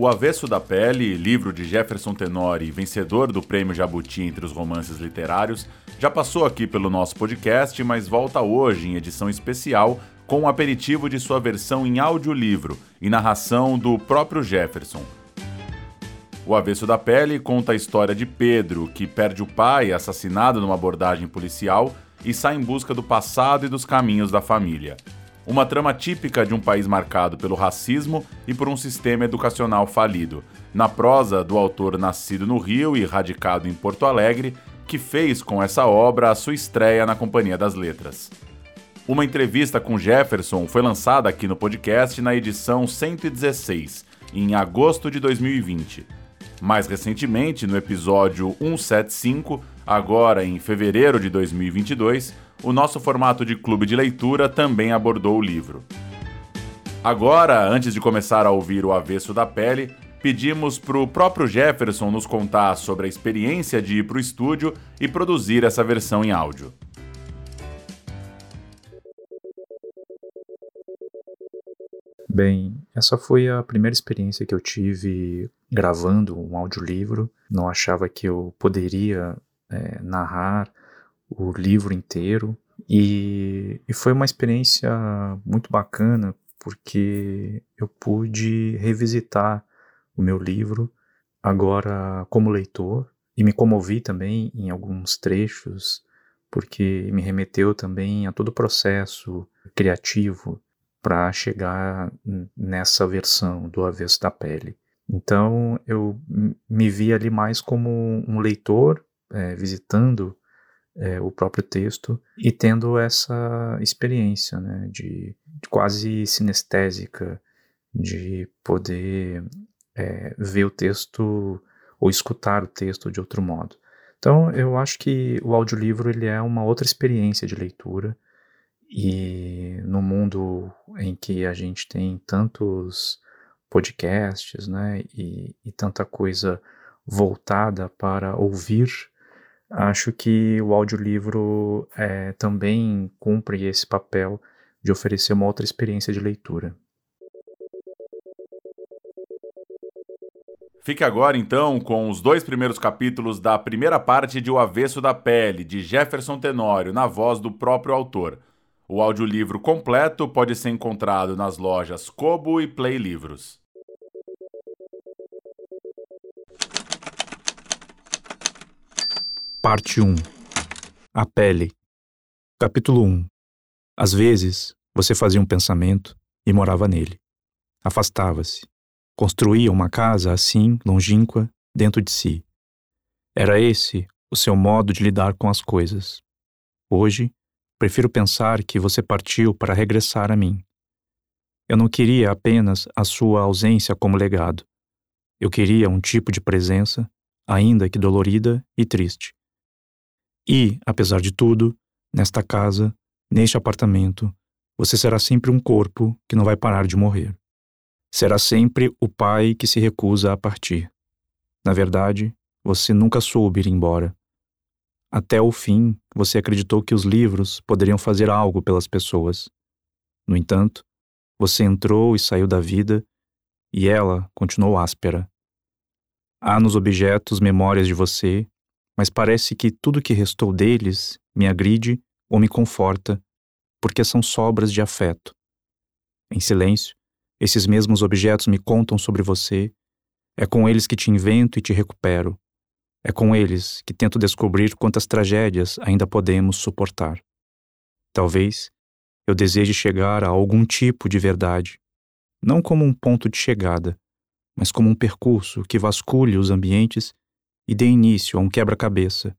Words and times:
O 0.00 0.08
Avesso 0.08 0.46
da 0.46 0.58
Pele, 0.58 1.12
livro 1.12 1.52
de 1.52 1.62
Jefferson 1.62 2.14
Tenori, 2.14 2.70
vencedor 2.70 3.30
do 3.30 3.42
Prêmio 3.42 3.74
Jabuti 3.74 4.22
entre 4.22 4.46
os 4.46 4.50
romances 4.50 4.96
literários, 4.96 5.68
já 5.98 6.10
passou 6.10 6.46
aqui 6.46 6.66
pelo 6.66 6.88
nosso 6.88 7.14
podcast, 7.16 7.84
mas 7.84 8.08
volta 8.08 8.40
hoje 8.40 8.88
em 8.88 8.96
edição 8.96 9.28
especial 9.28 10.00
com 10.26 10.38
o 10.38 10.40
um 10.44 10.48
aperitivo 10.48 11.06
de 11.06 11.20
sua 11.20 11.38
versão 11.38 11.86
em 11.86 11.98
audiolivro 11.98 12.78
e 12.98 13.10
narração 13.10 13.78
do 13.78 13.98
próprio 13.98 14.42
Jefferson. 14.42 15.02
O 16.46 16.54
Avesso 16.54 16.86
da 16.86 16.96
Pele 16.96 17.38
conta 17.38 17.72
a 17.72 17.76
história 17.76 18.14
de 18.14 18.24
Pedro, 18.24 18.88
que 18.94 19.06
perde 19.06 19.42
o 19.42 19.46
pai 19.46 19.92
assassinado 19.92 20.62
numa 20.62 20.76
abordagem 20.76 21.28
policial 21.28 21.94
e 22.24 22.32
sai 22.32 22.56
em 22.56 22.62
busca 22.62 22.94
do 22.94 23.02
passado 23.02 23.66
e 23.66 23.68
dos 23.68 23.84
caminhos 23.84 24.30
da 24.30 24.40
família. 24.40 24.96
Uma 25.50 25.66
trama 25.66 25.92
típica 25.92 26.46
de 26.46 26.54
um 26.54 26.60
país 26.60 26.86
marcado 26.86 27.36
pelo 27.36 27.56
racismo 27.56 28.24
e 28.46 28.54
por 28.54 28.68
um 28.68 28.76
sistema 28.76 29.24
educacional 29.24 29.84
falido. 29.84 30.44
Na 30.72 30.88
prosa 30.88 31.42
do 31.42 31.58
autor 31.58 31.98
nascido 31.98 32.46
no 32.46 32.56
Rio 32.56 32.96
e 32.96 33.04
radicado 33.04 33.66
em 33.66 33.74
Porto 33.74 34.06
Alegre, 34.06 34.54
que 34.86 34.96
fez 34.96 35.42
com 35.42 35.60
essa 35.60 35.84
obra 35.86 36.30
a 36.30 36.36
sua 36.36 36.54
estreia 36.54 37.04
na 37.04 37.16
Companhia 37.16 37.58
das 37.58 37.74
Letras. 37.74 38.30
Uma 39.08 39.24
entrevista 39.24 39.80
com 39.80 39.98
Jefferson 39.98 40.68
foi 40.68 40.82
lançada 40.82 41.28
aqui 41.28 41.48
no 41.48 41.56
podcast 41.56 42.22
na 42.22 42.32
edição 42.32 42.86
116, 42.86 44.04
em 44.32 44.54
agosto 44.54 45.10
de 45.10 45.18
2020. 45.18 46.06
Mais 46.62 46.86
recentemente, 46.86 47.66
no 47.66 47.76
episódio 47.76 48.54
175, 48.60 49.60
agora 49.90 50.44
em 50.44 50.60
fevereiro 50.60 51.18
de 51.18 51.28
2022, 51.28 52.32
o 52.62 52.72
nosso 52.72 53.00
formato 53.00 53.44
de 53.44 53.56
clube 53.56 53.84
de 53.84 53.96
leitura 53.96 54.48
também 54.48 54.92
abordou 54.92 55.36
o 55.36 55.42
livro. 55.42 55.82
Agora, 57.02 57.68
antes 57.68 57.92
de 57.92 58.00
começar 58.00 58.46
a 58.46 58.52
ouvir 58.52 58.84
o 58.84 58.92
avesso 58.92 59.34
da 59.34 59.44
pele, 59.44 59.92
pedimos 60.22 60.78
para 60.78 60.96
o 60.96 61.08
próprio 61.08 61.48
Jefferson 61.48 62.08
nos 62.08 62.24
contar 62.24 62.76
sobre 62.76 63.06
a 63.06 63.08
experiência 63.08 63.82
de 63.82 63.98
ir 63.98 64.06
para 64.06 64.18
o 64.18 64.20
estúdio 64.20 64.72
e 65.00 65.08
produzir 65.08 65.64
essa 65.64 65.82
versão 65.82 66.24
em 66.24 66.30
áudio. 66.30 66.72
Bem, 72.32 72.76
essa 72.94 73.18
foi 73.18 73.48
a 73.48 73.60
primeira 73.60 73.92
experiência 73.92 74.46
que 74.46 74.54
eu 74.54 74.60
tive 74.60 75.50
gravando 75.68 76.38
um 76.38 76.56
audiolivro. 76.56 77.28
Não 77.50 77.68
achava 77.68 78.08
que 78.08 78.28
eu 78.28 78.54
poderia 78.56 79.36
é, 79.70 80.00
narrar 80.02 80.72
o 81.28 81.52
livro 81.52 81.92
inteiro. 81.92 82.56
E, 82.88 83.80
e 83.88 83.92
foi 83.92 84.12
uma 84.12 84.24
experiência 84.24 84.90
muito 85.44 85.70
bacana 85.70 86.34
porque 86.58 87.62
eu 87.76 87.88
pude 87.88 88.76
revisitar 88.76 89.64
o 90.16 90.22
meu 90.22 90.38
livro 90.38 90.92
agora 91.42 92.26
como 92.28 92.50
leitor 92.50 93.10
e 93.36 93.42
me 93.42 93.52
comovi 93.52 94.00
também 94.00 94.50
em 94.54 94.70
alguns 94.70 95.16
trechos 95.16 96.04
porque 96.50 97.08
me 97.12 97.22
remeteu 97.22 97.74
também 97.74 98.26
a 98.26 98.32
todo 98.32 98.48
o 98.48 98.52
processo 98.52 99.46
criativo 99.74 100.60
para 101.00 101.32
chegar 101.32 102.12
nessa 102.56 103.06
versão 103.06 103.68
do 103.68 103.84
avesso 103.84 104.20
da 104.20 104.30
pele. 104.30 104.76
Então 105.08 105.78
eu 105.86 106.20
me 106.68 106.90
vi 106.90 107.12
ali 107.12 107.30
mais 107.30 107.60
como 107.60 108.24
um 108.28 108.40
leitor 108.40 109.04
é, 109.32 109.54
visitando 109.54 110.36
é, 110.96 111.20
o 111.20 111.30
próprio 111.30 111.62
texto 111.62 112.20
e 112.38 112.50
tendo 112.50 112.98
essa 112.98 113.78
experiência 113.80 114.60
né, 114.60 114.88
de, 114.90 115.36
de 115.46 115.68
quase 115.68 116.26
sinestésica 116.26 117.40
de 117.94 118.48
poder 118.62 119.44
é, 119.94 120.34
ver 120.38 120.64
o 120.64 120.70
texto 120.70 121.60
ou 121.98 122.10
escutar 122.10 122.62
o 122.62 122.68
texto 122.68 123.10
de 123.10 123.20
outro 123.20 123.42
modo. 123.42 123.76
Então 124.18 124.50
eu 124.50 124.76
acho 124.76 124.98
que 124.98 125.40
o 125.42 125.54
audiolivro 125.54 126.10
ele 126.10 126.26
é 126.26 126.40
uma 126.40 126.64
outra 126.64 126.84
experiência 126.84 127.46
de 127.46 127.54
leitura 127.54 128.16
e 128.88 129.80
no 129.84 130.02
mundo 130.02 130.70
em 130.98 131.14
que 131.14 131.46
a 131.46 131.54
gente 131.54 131.88
tem 131.88 132.20
tantos 132.26 133.20
podcasts 133.70 134.66
né, 134.66 135.04
e, 135.14 135.54
e 135.64 135.70
tanta 135.70 136.04
coisa 136.04 136.60
voltada 137.06 137.88
para 137.88 138.36
ouvir 138.36 139.09
Acho 139.70 140.12
que 140.12 140.60
o 140.60 140.74
audiolivro 140.74 141.88
é, 141.96 142.32
também 142.32 143.08
cumpre 143.20 143.66
esse 143.66 143.86
papel 143.86 144.40
de 144.82 144.90
oferecer 144.90 145.32
uma 145.32 145.46
outra 145.46 145.64
experiência 145.64 146.12
de 146.12 146.18
leitura. 146.18 146.74
Fique 150.82 151.04
agora 151.04 151.36
então 151.36 151.78
com 151.78 152.10
os 152.10 152.20
dois 152.20 152.42
primeiros 152.42 152.78
capítulos 152.78 153.38
da 153.38 153.56
primeira 153.58 154.00
parte 154.00 154.40
de 154.40 154.50
O 154.50 154.58
Avesso 154.58 155.00
da 155.00 155.14
Pele, 155.14 155.62
de 155.62 155.82
Jefferson 155.82 156.40
Tenório, 156.40 156.92
na 156.92 157.06
voz 157.06 157.38
do 157.38 157.52
próprio 157.52 157.94
autor. 157.94 158.40
O 158.88 159.00
audiolivro 159.00 159.60
completo 159.60 160.26
pode 160.26 160.56
ser 160.56 160.70
encontrado 160.70 161.36
nas 161.36 161.58
lojas 161.58 162.10
Kobo 162.10 162.60
e 162.60 162.66
Play 162.66 162.96
Livros. 162.96 163.59
Parte 169.62 170.00
1 170.00 170.14
A 171.12 171.26
Pele 171.26 171.70
Capítulo 172.58 173.02
1 173.04 173.26
Às 173.94 174.10
vezes, 174.10 174.74
você 174.96 175.14
fazia 175.14 175.38
um 175.38 175.44
pensamento 175.44 176.16
e 176.46 176.52
morava 176.52 176.88
nele. 176.88 177.18
Afastava-se. 177.84 178.62
Construía 179.14 179.70
uma 179.70 179.90
casa 179.90 180.32
assim, 180.32 180.78
longínqua, 180.82 181.46
dentro 181.76 182.00
de 182.00 182.10
si. 182.10 182.42
Era 183.36 183.60
esse 183.60 184.08
o 184.32 184.36
seu 184.36 184.56
modo 184.56 184.94
de 184.94 185.02
lidar 185.02 185.34
com 185.34 185.50
as 185.50 185.60
coisas. 185.60 186.22
Hoje, 186.90 187.30
prefiro 187.78 188.08
pensar 188.08 188.64
que 188.64 188.80
você 188.80 189.02
partiu 189.02 189.54
para 189.54 189.74
regressar 189.74 190.32
a 190.32 190.36
mim. 190.36 190.64
Eu 191.68 191.76
não 191.76 191.86
queria 191.86 192.30
apenas 192.30 192.88
a 192.96 193.04
sua 193.04 193.42
ausência 193.42 193.94
como 193.94 194.16
legado. 194.16 194.64
Eu 195.38 195.50
queria 195.50 195.86
um 195.86 196.00
tipo 196.00 196.32
de 196.32 196.40
presença, 196.40 197.06
ainda 197.46 197.90
que 197.90 197.98
dolorida 197.98 198.64
e 198.74 198.86
triste 198.86 199.34
e, 200.52 200.80
apesar 200.84 201.20
de 201.20 201.30
tudo, 201.30 201.78
nesta 202.12 202.42
casa, 202.42 202.92
neste 203.32 203.56
apartamento, 203.56 204.34
você 204.76 204.96
será 204.96 205.16
sempre 205.16 205.48
um 205.48 205.60
corpo 205.60 206.18
que 206.28 206.34
não 206.34 206.44
vai 206.44 206.56
parar 206.56 206.88
de 206.88 206.96
morrer. 206.96 207.38
Será 208.12 208.36
sempre 208.36 208.92
o 209.00 209.08
pai 209.08 209.54
que 209.54 209.64
se 209.64 209.78
recusa 209.78 210.32
a 210.32 210.36
partir. 210.36 210.90
Na 211.64 211.72
verdade, 211.72 212.34
você 212.64 212.92
nunca 212.92 213.20
soube 213.20 213.60
ir 213.60 213.68
embora. 213.68 214.12
Até 215.12 215.40
o 215.40 215.52
fim, 215.52 215.96
você 216.12 216.38
acreditou 216.38 216.82
que 216.82 216.96
os 216.96 217.04
livros 217.04 217.60
poderiam 217.60 217.96
fazer 217.96 218.28
algo 218.28 218.60
pelas 218.60 218.88
pessoas. 218.88 219.48
No 220.26 220.36
entanto, 220.36 220.84
você 221.38 221.62
entrou 221.62 222.16
e 222.16 222.18
saiu 222.18 222.48
da 222.48 222.58
vida, 222.58 223.04
e 223.72 223.88
ela 223.88 224.28
continuou 224.34 224.78
áspera. 224.78 225.30
Há 226.42 226.58
nos 226.58 226.74
objetos 226.74 227.38
memórias 227.38 227.86
de 227.86 227.94
você 227.94 228.48
mas 229.00 229.08
parece 229.08 229.56
que 229.56 229.70
tudo 229.70 230.02
que 230.02 230.12
restou 230.12 230.52
deles 230.52 231.18
me 231.34 231.48
agride 231.48 231.98
ou 232.30 232.38
me 232.38 232.46
conforta, 232.46 233.18
porque 233.80 234.04
são 234.04 234.22
sobras 234.22 234.70
de 234.70 234.82
afeto. 234.82 235.34
Em 236.30 236.38
silêncio, 236.38 236.94
esses 237.40 237.66
mesmos 237.66 238.02
objetos 238.02 238.46
me 238.46 238.58
contam 238.58 238.98
sobre 238.98 239.22
você, 239.22 239.72
é 240.38 240.44
com 240.44 240.68
eles 240.68 240.86
que 240.86 240.94
te 240.94 241.10
invento 241.10 241.58
e 241.58 241.62
te 241.62 241.72
recupero. 241.72 242.38
É 243.02 243.10
com 243.10 243.34
eles 243.34 243.80
que 243.86 243.94
tento 243.94 244.18
descobrir 244.18 244.76
quantas 244.76 245.06
tragédias 245.06 245.78
ainda 245.78 246.06
podemos 246.06 246.58
suportar. 246.58 247.24
Talvez 248.12 248.70
eu 249.26 249.34
deseje 249.34 249.72
chegar 249.72 250.22
a 250.22 250.28
algum 250.28 250.66
tipo 250.66 251.08
de 251.08 251.18
verdade, 251.18 251.80
não 252.44 252.60
como 252.60 252.84
um 252.84 252.92
ponto 252.92 253.30
de 253.30 253.38
chegada, 253.38 253.98
mas 254.54 254.70
como 254.70 254.90
um 254.90 254.94
percurso 254.94 255.62
que 255.62 255.78
vasculhe 255.78 256.36
os 256.36 256.50
ambientes 256.50 257.14
e 257.66 257.74
dê 257.74 257.86
início 257.86 258.38
a 258.38 258.42
um 258.42 258.48
quebra-cabeça. 258.48 259.36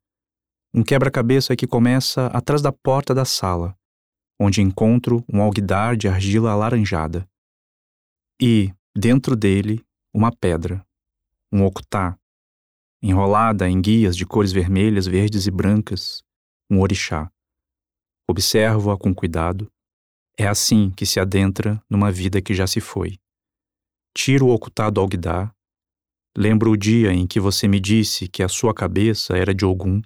Um 0.73 0.83
quebra-cabeça 0.83 1.55
que 1.55 1.67
começa 1.67 2.27
atrás 2.27 2.61
da 2.61 2.71
porta 2.71 3.13
da 3.13 3.25
sala, 3.25 3.77
onde 4.39 4.61
encontro 4.61 5.23
um 5.31 5.41
alguidar 5.41 5.97
de 5.97 6.07
argila 6.07 6.51
alaranjada. 6.51 7.27
E, 8.41 8.73
dentro 8.95 9.35
dele, 9.35 9.85
uma 10.13 10.31
pedra, 10.31 10.85
um 11.51 11.65
octá, 11.65 12.17
enrolada 13.01 13.69
em 13.69 13.81
guias 13.81 14.15
de 14.15 14.25
cores 14.25 14.51
vermelhas, 14.51 15.05
verdes 15.05 15.45
e 15.45 15.51
brancas, 15.51 16.23
um 16.69 16.79
orixá. 16.79 17.31
Observo-a 18.27 18.97
com 18.97 19.13
cuidado. 19.13 19.69
É 20.37 20.47
assim 20.47 20.89
que 20.91 21.05
se 21.05 21.19
adentra 21.19 21.83
numa 21.89 22.11
vida 22.11 22.41
que 22.41 22.53
já 22.53 22.65
se 22.65 22.79
foi. 22.79 23.19
Tiro 24.13 24.47
o 24.47 24.53
octá 24.53 24.89
do 24.89 25.01
alguidar 25.01 25.53
Lembro 26.37 26.71
o 26.71 26.77
dia 26.77 27.11
em 27.11 27.27
que 27.27 27.39
você 27.39 27.67
me 27.67 27.79
disse 27.79 28.27
que 28.27 28.41
a 28.41 28.47
sua 28.47 28.73
cabeça 28.73 29.37
era 29.37 29.53
de 29.53 29.65
Ogum 29.65 30.01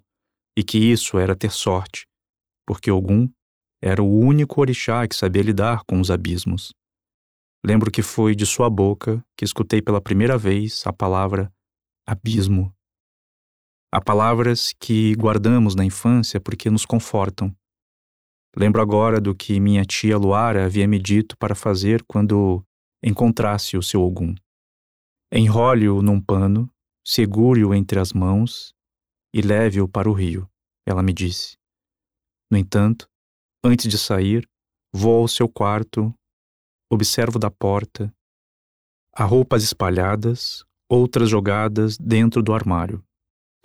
e 0.57 0.63
que 0.63 0.77
isso 0.77 1.19
era 1.19 1.35
ter 1.35 1.51
sorte, 1.51 2.07
porque 2.65 2.89
Ogum 2.89 3.29
era 3.81 4.01
o 4.01 4.19
único 4.19 4.59
orixá 4.59 5.07
que 5.07 5.15
sabia 5.15 5.43
lidar 5.43 5.83
com 5.85 5.99
os 5.99 6.09
abismos. 6.09 6.73
Lembro 7.63 7.91
que 7.91 8.01
foi 8.01 8.35
de 8.35 8.45
sua 8.45 8.69
boca 8.69 9.23
que 9.37 9.45
escutei 9.45 9.81
pela 9.81 10.01
primeira 10.01 10.37
vez 10.37 10.85
a 10.87 10.93
palavra 10.93 11.53
abismo. 12.07 12.73
Há 13.93 14.01
palavras 14.01 14.73
que 14.79 15.13
guardamos 15.15 15.75
na 15.75 15.85
infância 15.85 16.39
porque 16.39 16.69
nos 16.69 16.85
confortam. 16.85 17.55
Lembro 18.55 18.81
agora 18.81 19.21
do 19.21 19.35
que 19.35 19.59
minha 19.59 19.85
tia 19.85 20.17
Luara 20.17 20.65
havia 20.65 20.87
me 20.87 20.97
dito 20.97 21.37
para 21.37 21.53
fazer 21.53 22.03
quando 22.07 22.65
encontrasse 23.03 23.77
o 23.77 23.83
seu 23.83 24.01
Ogum. 24.01 24.33
Enrole-o 25.37 26.01
num 26.01 26.21
pano, 26.21 26.71
segure-o 27.05 27.73
entre 27.73 27.99
as 27.99 28.13
mãos 28.13 28.73
e 29.33 29.41
leve-o 29.41 29.85
para 29.85 30.09
o 30.09 30.13
rio, 30.13 30.49
ela 30.87 31.03
me 31.03 31.11
disse. 31.11 31.57
No 32.49 32.57
entanto, 32.57 33.05
antes 33.61 33.89
de 33.89 33.97
sair, 33.97 34.47
vou 34.93 35.23
ao 35.23 35.27
seu 35.27 35.49
quarto, 35.49 36.15
observo 36.89 37.37
da 37.37 37.51
porta. 37.51 38.09
Há 39.13 39.25
roupas 39.25 39.61
espalhadas, 39.61 40.63
outras 40.89 41.29
jogadas 41.29 41.97
dentro 41.97 42.41
do 42.41 42.53
armário. 42.53 43.03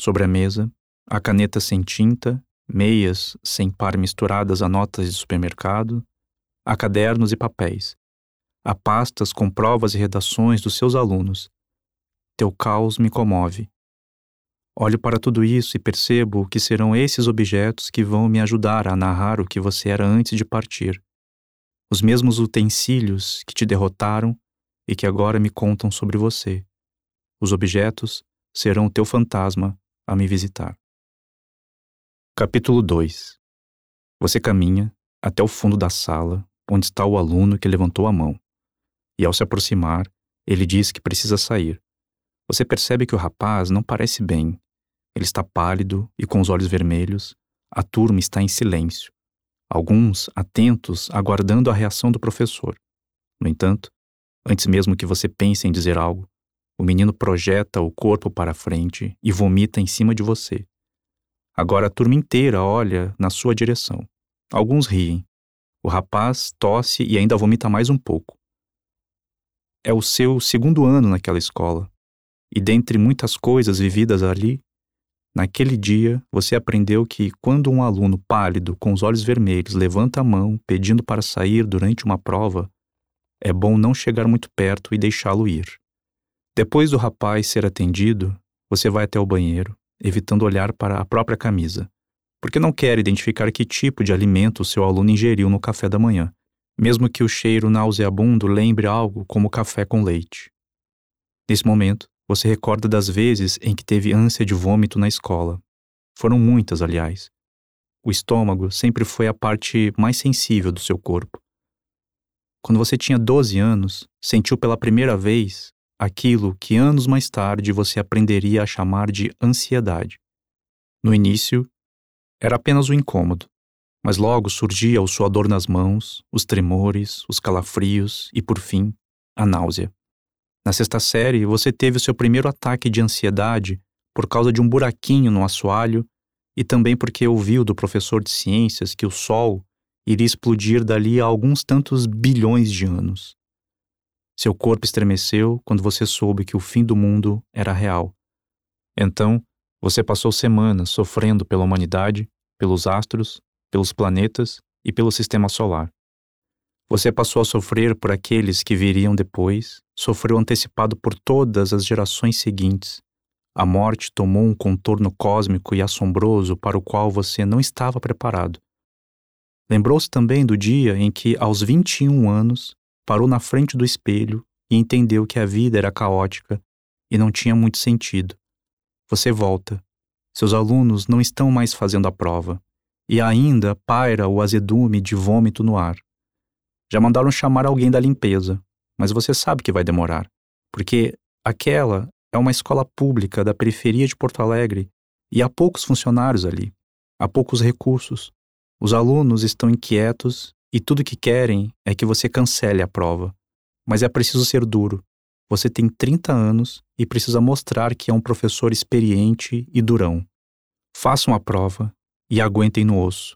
Sobre 0.01 0.25
a 0.25 0.27
mesa, 0.27 0.69
há 1.09 1.21
caneta 1.21 1.61
sem 1.61 1.83
tinta, 1.83 2.45
meias 2.69 3.37
sem 3.45 3.71
par 3.71 3.97
misturadas 3.97 4.61
a 4.61 4.69
notas 4.69 5.07
de 5.07 5.13
supermercado, 5.17 6.05
há 6.67 6.77
cadernos 6.77 7.31
e 7.31 7.37
papéis. 7.37 7.97
Há 8.65 8.75
pastas 8.75 9.33
com 9.33 9.49
provas 9.49 9.95
e 9.95 9.99
redações 9.99 10.61
dos 10.61 10.77
seus 10.77 10.97
alunos. 10.97 11.49
Teu 12.41 12.51
caos 12.51 12.97
me 12.97 13.11
comove. 13.11 13.71
Olho 14.75 14.99
para 14.99 15.21
tudo 15.21 15.45
isso 15.45 15.77
e 15.77 15.79
percebo 15.79 16.49
que 16.49 16.59
serão 16.59 16.97
esses 16.97 17.27
objetos 17.27 17.91
que 17.91 18.03
vão 18.03 18.31
me 18.31 18.41
ajudar 18.41 18.89
a 18.89 18.97
narrar 18.97 19.43
o 19.43 19.47
que 19.47 19.61
você 19.61 19.91
era 19.91 20.07
antes 20.07 20.39
de 20.39 20.43
partir. 20.43 21.05
Os 21.93 22.01
mesmos 22.01 22.39
utensílios 22.39 23.45
que 23.47 23.53
te 23.53 23.67
derrotaram 23.67 24.35
e 24.89 24.97
que 24.97 25.07
agora 25.07 25.39
me 25.39 25.51
contam 25.51 25.91
sobre 25.91 26.17
você. 26.17 26.65
Os 27.43 27.53
objetos 27.53 28.25
serão 28.57 28.87
o 28.87 28.91
teu 28.91 29.05
fantasma 29.05 29.79
a 30.07 30.17
me 30.17 30.27
visitar. 30.27 30.75
Capítulo 32.35 32.81
2 32.81 33.39
Você 34.19 34.41
caminha 34.41 34.91
até 35.23 35.43
o 35.43 35.47
fundo 35.47 35.77
da 35.77 35.91
sala, 35.91 36.43
onde 36.71 36.87
está 36.87 37.05
o 37.05 37.19
aluno 37.19 37.59
que 37.59 37.69
levantou 37.69 38.07
a 38.07 38.13
mão. 38.15 38.41
E 39.19 39.27
ao 39.27 39.33
se 39.35 39.43
aproximar, 39.43 40.11
ele 40.47 40.65
diz 40.65 40.91
que 40.91 41.03
precisa 41.03 41.37
sair. 41.37 41.79
Você 42.53 42.65
percebe 42.65 43.07
que 43.07 43.15
o 43.15 43.19
rapaz 43.19 43.71
não 43.71 43.81
parece 43.81 44.25
bem. 44.25 44.61
Ele 45.15 45.25
está 45.25 45.45
pálido 45.45 46.11
e 46.19 46.27
com 46.27 46.41
os 46.41 46.49
olhos 46.49 46.67
vermelhos. 46.67 47.37
A 47.71 47.81
turma 47.81 48.19
está 48.19 48.43
em 48.43 48.49
silêncio. 48.49 49.13
Alguns 49.73 50.29
atentos, 50.35 51.09
aguardando 51.13 51.71
a 51.71 51.73
reação 51.73 52.11
do 52.11 52.19
professor. 52.19 52.75
No 53.41 53.49
entanto, 53.49 53.89
antes 54.45 54.67
mesmo 54.67 54.97
que 54.97 55.07
você 55.07 55.29
pense 55.29 55.69
em 55.69 55.71
dizer 55.71 55.97
algo, 55.97 56.29
o 56.77 56.83
menino 56.83 57.15
projeta 57.15 57.81
o 57.81 57.93
corpo 57.93 58.29
para 58.29 58.53
frente 58.53 59.17
e 59.23 59.31
vomita 59.31 59.81
em 59.81 59.87
cima 59.87 60.13
de 60.13 60.25
você. 60.25 60.67
Agora 61.57 61.87
a 61.87 61.91
turma 61.91 62.17
inteira 62.17 62.61
olha 62.61 63.15
na 63.17 63.31
sua 63.31 63.55
direção. 63.55 64.05
Alguns 64.53 64.89
riem. 64.89 65.25
O 65.85 65.89
rapaz 65.89 66.53
tosse 66.59 67.05
e 67.05 67.17
ainda 67.17 67.37
vomita 67.37 67.69
mais 67.69 67.91
um 67.91 67.97
pouco. 67.97 68.37
É 69.85 69.95
o 69.95 70.03
seu 70.03 70.41
segundo 70.41 70.85
ano 70.85 71.09
naquela 71.09 71.39
escola 71.39 71.89
e 72.55 72.61
dentre 72.61 72.99
muitas 72.99 73.37
coisas 73.37 73.79
vividas 73.79 74.23
ali, 74.23 74.61
naquele 75.35 75.77
dia 75.77 76.23
você 76.33 76.57
aprendeu 76.57 77.07
que 77.07 77.31
quando 77.41 77.71
um 77.71 77.83
aluno 77.83 78.19
pálido 78.27 78.77
com 78.77 78.93
os 78.93 79.03
olhos 79.03 79.23
vermelhos 79.23 79.75
levanta 79.75 80.21
a 80.21 80.25
mão 80.25 80.59
pedindo 80.67 81.03
para 81.03 81.23
sair 81.23 81.65
durante 81.65 82.05
uma 82.05 82.19
prova, 82.19 82.71
é 83.43 83.53
bom 83.53 83.79
não 83.79 83.95
chegar 83.95 84.27
muito 84.27 84.49
perto 84.55 84.95
e 84.95 84.99
deixá-lo 84.99 85.49
ir. 85.49 85.67
Depois 86.57 86.91
do 86.91 86.97
rapaz 86.97 87.47
ser 87.47 87.65
atendido, 87.65 88.37
você 88.69 88.91
vai 88.91 89.05
até 89.05 89.19
o 89.19 89.25
banheiro, 89.25 89.77
evitando 90.03 90.45
olhar 90.45 90.73
para 90.73 90.99
a 90.99 91.05
própria 91.05 91.37
camisa, 91.37 91.91
porque 92.43 92.59
não 92.59 92.73
quer 92.73 92.99
identificar 92.99 93.51
que 93.53 93.65
tipo 93.65 94.03
de 94.03 94.13
alimento 94.13 94.61
o 94.61 94.65
seu 94.65 94.85
aluno 94.85 95.11
ingeriu 95.11 95.49
no 95.49 95.61
café 95.61 95.89
da 95.89 95.99
manhã, 95.99 96.33
mesmo 96.79 97.09
que 97.09 97.23
o 97.23 97.29
cheiro 97.29 97.71
nauseabundo 97.71 98.47
lembre 98.47 98.87
algo 98.87 99.25
como 99.27 99.51
café 99.51 99.85
com 99.85 100.03
leite. 100.03 100.51
Nesse 101.49 101.67
momento, 101.67 102.09
você 102.31 102.47
recorda 102.47 102.89
das 102.89 103.09
vezes 103.09 103.59
em 103.61 103.75
que 103.75 103.85
teve 103.85 104.13
ânsia 104.13 104.47
de 104.47 104.55
vômito 104.55 105.01
na 105.01 105.09
escola. 105.09 105.61
Foram 106.17 106.39
muitas, 106.39 106.81
aliás. 106.81 107.29
O 108.05 108.11
estômago 108.13 108.71
sempre 108.71 109.05
foi 109.05 109.27
a 109.27 109.35
parte 109.35 109.93
mais 109.99 110.17
sensível 110.17 110.71
do 110.71 110.79
seu 110.79 110.97
corpo. 110.97 111.43
Quando 112.63 112.79
você 112.79 112.97
tinha 112.97 113.19
12 113.19 113.59
anos, 113.59 114.07
sentiu 114.23 114.57
pela 114.57 114.79
primeira 114.79 115.17
vez 115.17 115.73
aquilo 115.99 116.57
que 116.61 116.77
anos 116.77 117.05
mais 117.05 117.29
tarde 117.29 117.73
você 117.73 117.99
aprenderia 117.99 118.63
a 118.63 118.67
chamar 118.67 119.11
de 119.11 119.33
ansiedade. 119.43 120.17
No 121.03 121.13
início, 121.13 121.69
era 122.41 122.55
apenas 122.55 122.89
o 122.89 122.95
incômodo, 122.95 123.47
mas 124.05 124.19
logo 124.19 124.49
surgia 124.49 125.03
o 125.03 125.09
suador 125.09 125.49
nas 125.49 125.67
mãos, 125.67 126.23
os 126.31 126.45
tremores, 126.45 127.25
os 127.29 127.41
calafrios 127.41 128.31
e, 128.33 128.41
por 128.41 128.61
fim, 128.61 128.95
a 129.37 129.45
náusea. 129.45 129.93
Na 130.65 130.73
sexta 130.73 131.01
série, 131.01 131.47
você 131.47 131.73
teve 131.73 131.97
o 131.97 132.01
seu 132.01 132.15
primeiro 132.15 132.49
ataque 132.49 132.91
de 132.91 133.01
ansiedade 133.01 133.81
por 134.15 134.29
causa 134.29 134.53
de 134.53 134.61
um 134.61 134.69
buraquinho 134.69 135.31
no 135.31 135.45
assoalho 135.45 136.07
e 136.57 136.63
também 136.63 136.97
porque 136.97 137.27
ouviu 137.27 137.65
do 137.65 137.75
professor 137.75 138.23
de 138.23 138.31
ciências 138.31 138.95
que 138.95 139.07
o 139.07 139.11
Sol 139.11 139.65
iria 140.07 140.27
explodir 140.27 140.85
dali 140.85 141.21
a 141.21 141.25
alguns 141.25 141.65
tantos 141.65 142.07
bilhões 142.07 142.71
de 142.71 142.85
anos. 142.85 143.37
Seu 144.39 144.55
corpo 144.55 144.85
estremeceu 144.85 145.61
quando 145.65 145.83
você 145.83 146.05
soube 146.05 146.45
que 146.45 146.57
o 146.57 146.61
fim 146.61 146.85
do 146.85 146.97
mundo 146.97 147.43
era 147.55 147.73
real. 147.73 148.15
Então, 148.99 149.43
você 149.83 150.03
passou 150.03 150.33
semanas 150.33 150.91
sofrendo 150.91 151.45
pela 151.45 151.65
humanidade, 151.65 152.29
pelos 152.59 152.87
astros, 152.87 153.41
pelos 153.71 153.93
planetas 153.93 154.61
e 154.85 154.93
pelo 154.93 155.13
sistema 155.13 155.49
solar. 155.49 155.91
Você 156.91 157.13
passou 157.13 157.41
a 157.41 157.45
sofrer 157.45 157.95
por 157.95 158.11
aqueles 158.11 158.63
que 158.63 158.75
viriam 158.75 159.15
depois, 159.15 159.81
sofreu 160.01 160.39
antecipado 160.39 160.97
por 160.97 161.15
todas 161.15 161.75
as 161.75 161.85
gerações 161.85 162.39
seguintes. 162.39 163.03
A 163.55 163.67
morte 163.67 164.11
tomou 164.11 164.45
um 164.45 164.55
contorno 164.55 165.13
cósmico 165.13 165.75
e 165.75 165.83
assombroso 165.83 166.57
para 166.57 166.79
o 166.79 166.81
qual 166.81 167.11
você 167.11 167.45
não 167.45 167.61
estava 167.61 168.01
preparado. 168.01 168.59
Lembrou-se 169.71 170.09
também 170.09 170.47
do 170.47 170.57
dia 170.57 170.97
em 170.97 171.13
que, 171.13 171.37
aos 171.39 171.61
21 171.61 172.31
anos, 172.31 172.75
parou 173.07 173.29
na 173.29 173.39
frente 173.39 173.77
do 173.77 173.85
espelho 173.85 174.43
e 174.71 174.77
entendeu 174.77 175.27
que 175.27 175.39
a 175.39 175.45
vida 175.45 175.77
era 175.77 175.93
caótica 175.93 176.59
e 177.11 177.19
não 177.19 177.31
tinha 177.31 177.55
muito 177.55 177.77
sentido. 177.77 178.35
Você 179.11 179.31
volta. 179.31 179.85
Seus 180.35 180.55
alunos 180.55 181.09
não 181.09 181.21
estão 181.21 181.51
mais 181.51 181.75
fazendo 181.75 182.09
a 182.09 182.13
prova, 182.13 182.63
e 183.07 183.21
ainda 183.21 183.77
paira 183.85 184.27
o 184.29 184.41
azedume 184.41 184.99
de 184.99 185.15
vômito 185.15 185.63
no 185.63 185.77
ar. 185.77 185.97
Já 186.91 187.01
mandaram 187.01 187.31
chamar 187.31 187.67
alguém 187.67 187.91
da 187.91 188.01
limpeza, 188.01 188.63
mas 189.01 189.13
você 189.13 189.33
sabe 189.33 189.63
que 189.63 189.73
vai 189.73 189.83
demorar, 189.83 190.31
porque 190.71 191.17
aquela 191.43 192.07
é 192.31 192.37
uma 192.37 192.51
escola 192.51 192.85
pública 192.85 193.43
da 193.43 193.55
periferia 193.55 194.07
de 194.07 194.15
Porto 194.15 194.43
Alegre 194.43 194.91
e 195.33 195.41
há 195.41 195.49
poucos 195.49 195.85
funcionários 195.85 196.45
ali, 196.45 196.71
há 197.19 197.27
poucos 197.27 197.63
recursos. 197.63 198.31
Os 198.79 198.93
alunos 198.93 199.43
estão 199.43 199.71
inquietos 199.71 200.53
e 200.71 200.79
tudo 200.79 201.03
que 201.03 201.17
querem 201.17 201.73
é 201.83 201.95
que 201.95 202.05
você 202.05 202.29
cancele 202.29 202.83
a 202.83 202.87
prova. 202.87 203.35
Mas 203.89 204.03
é 204.03 204.09
preciso 204.09 204.45
ser 204.45 204.67
duro. 204.67 205.03
Você 205.49 205.71
tem 205.71 205.89
30 205.89 206.31
anos 206.31 206.83
e 206.99 207.07
precisa 207.07 207.41
mostrar 207.41 207.95
que 207.95 208.11
é 208.11 208.15
um 208.15 208.21
professor 208.21 208.71
experiente 208.71 209.67
e 209.73 209.81
durão. 209.81 210.23
Façam 210.95 211.33
a 211.33 211.41
prova 211.41 211.91
e 212.31 212.39
aguentem 212.39 212.85
no 212.85 213.03
osso. 213.03 213.35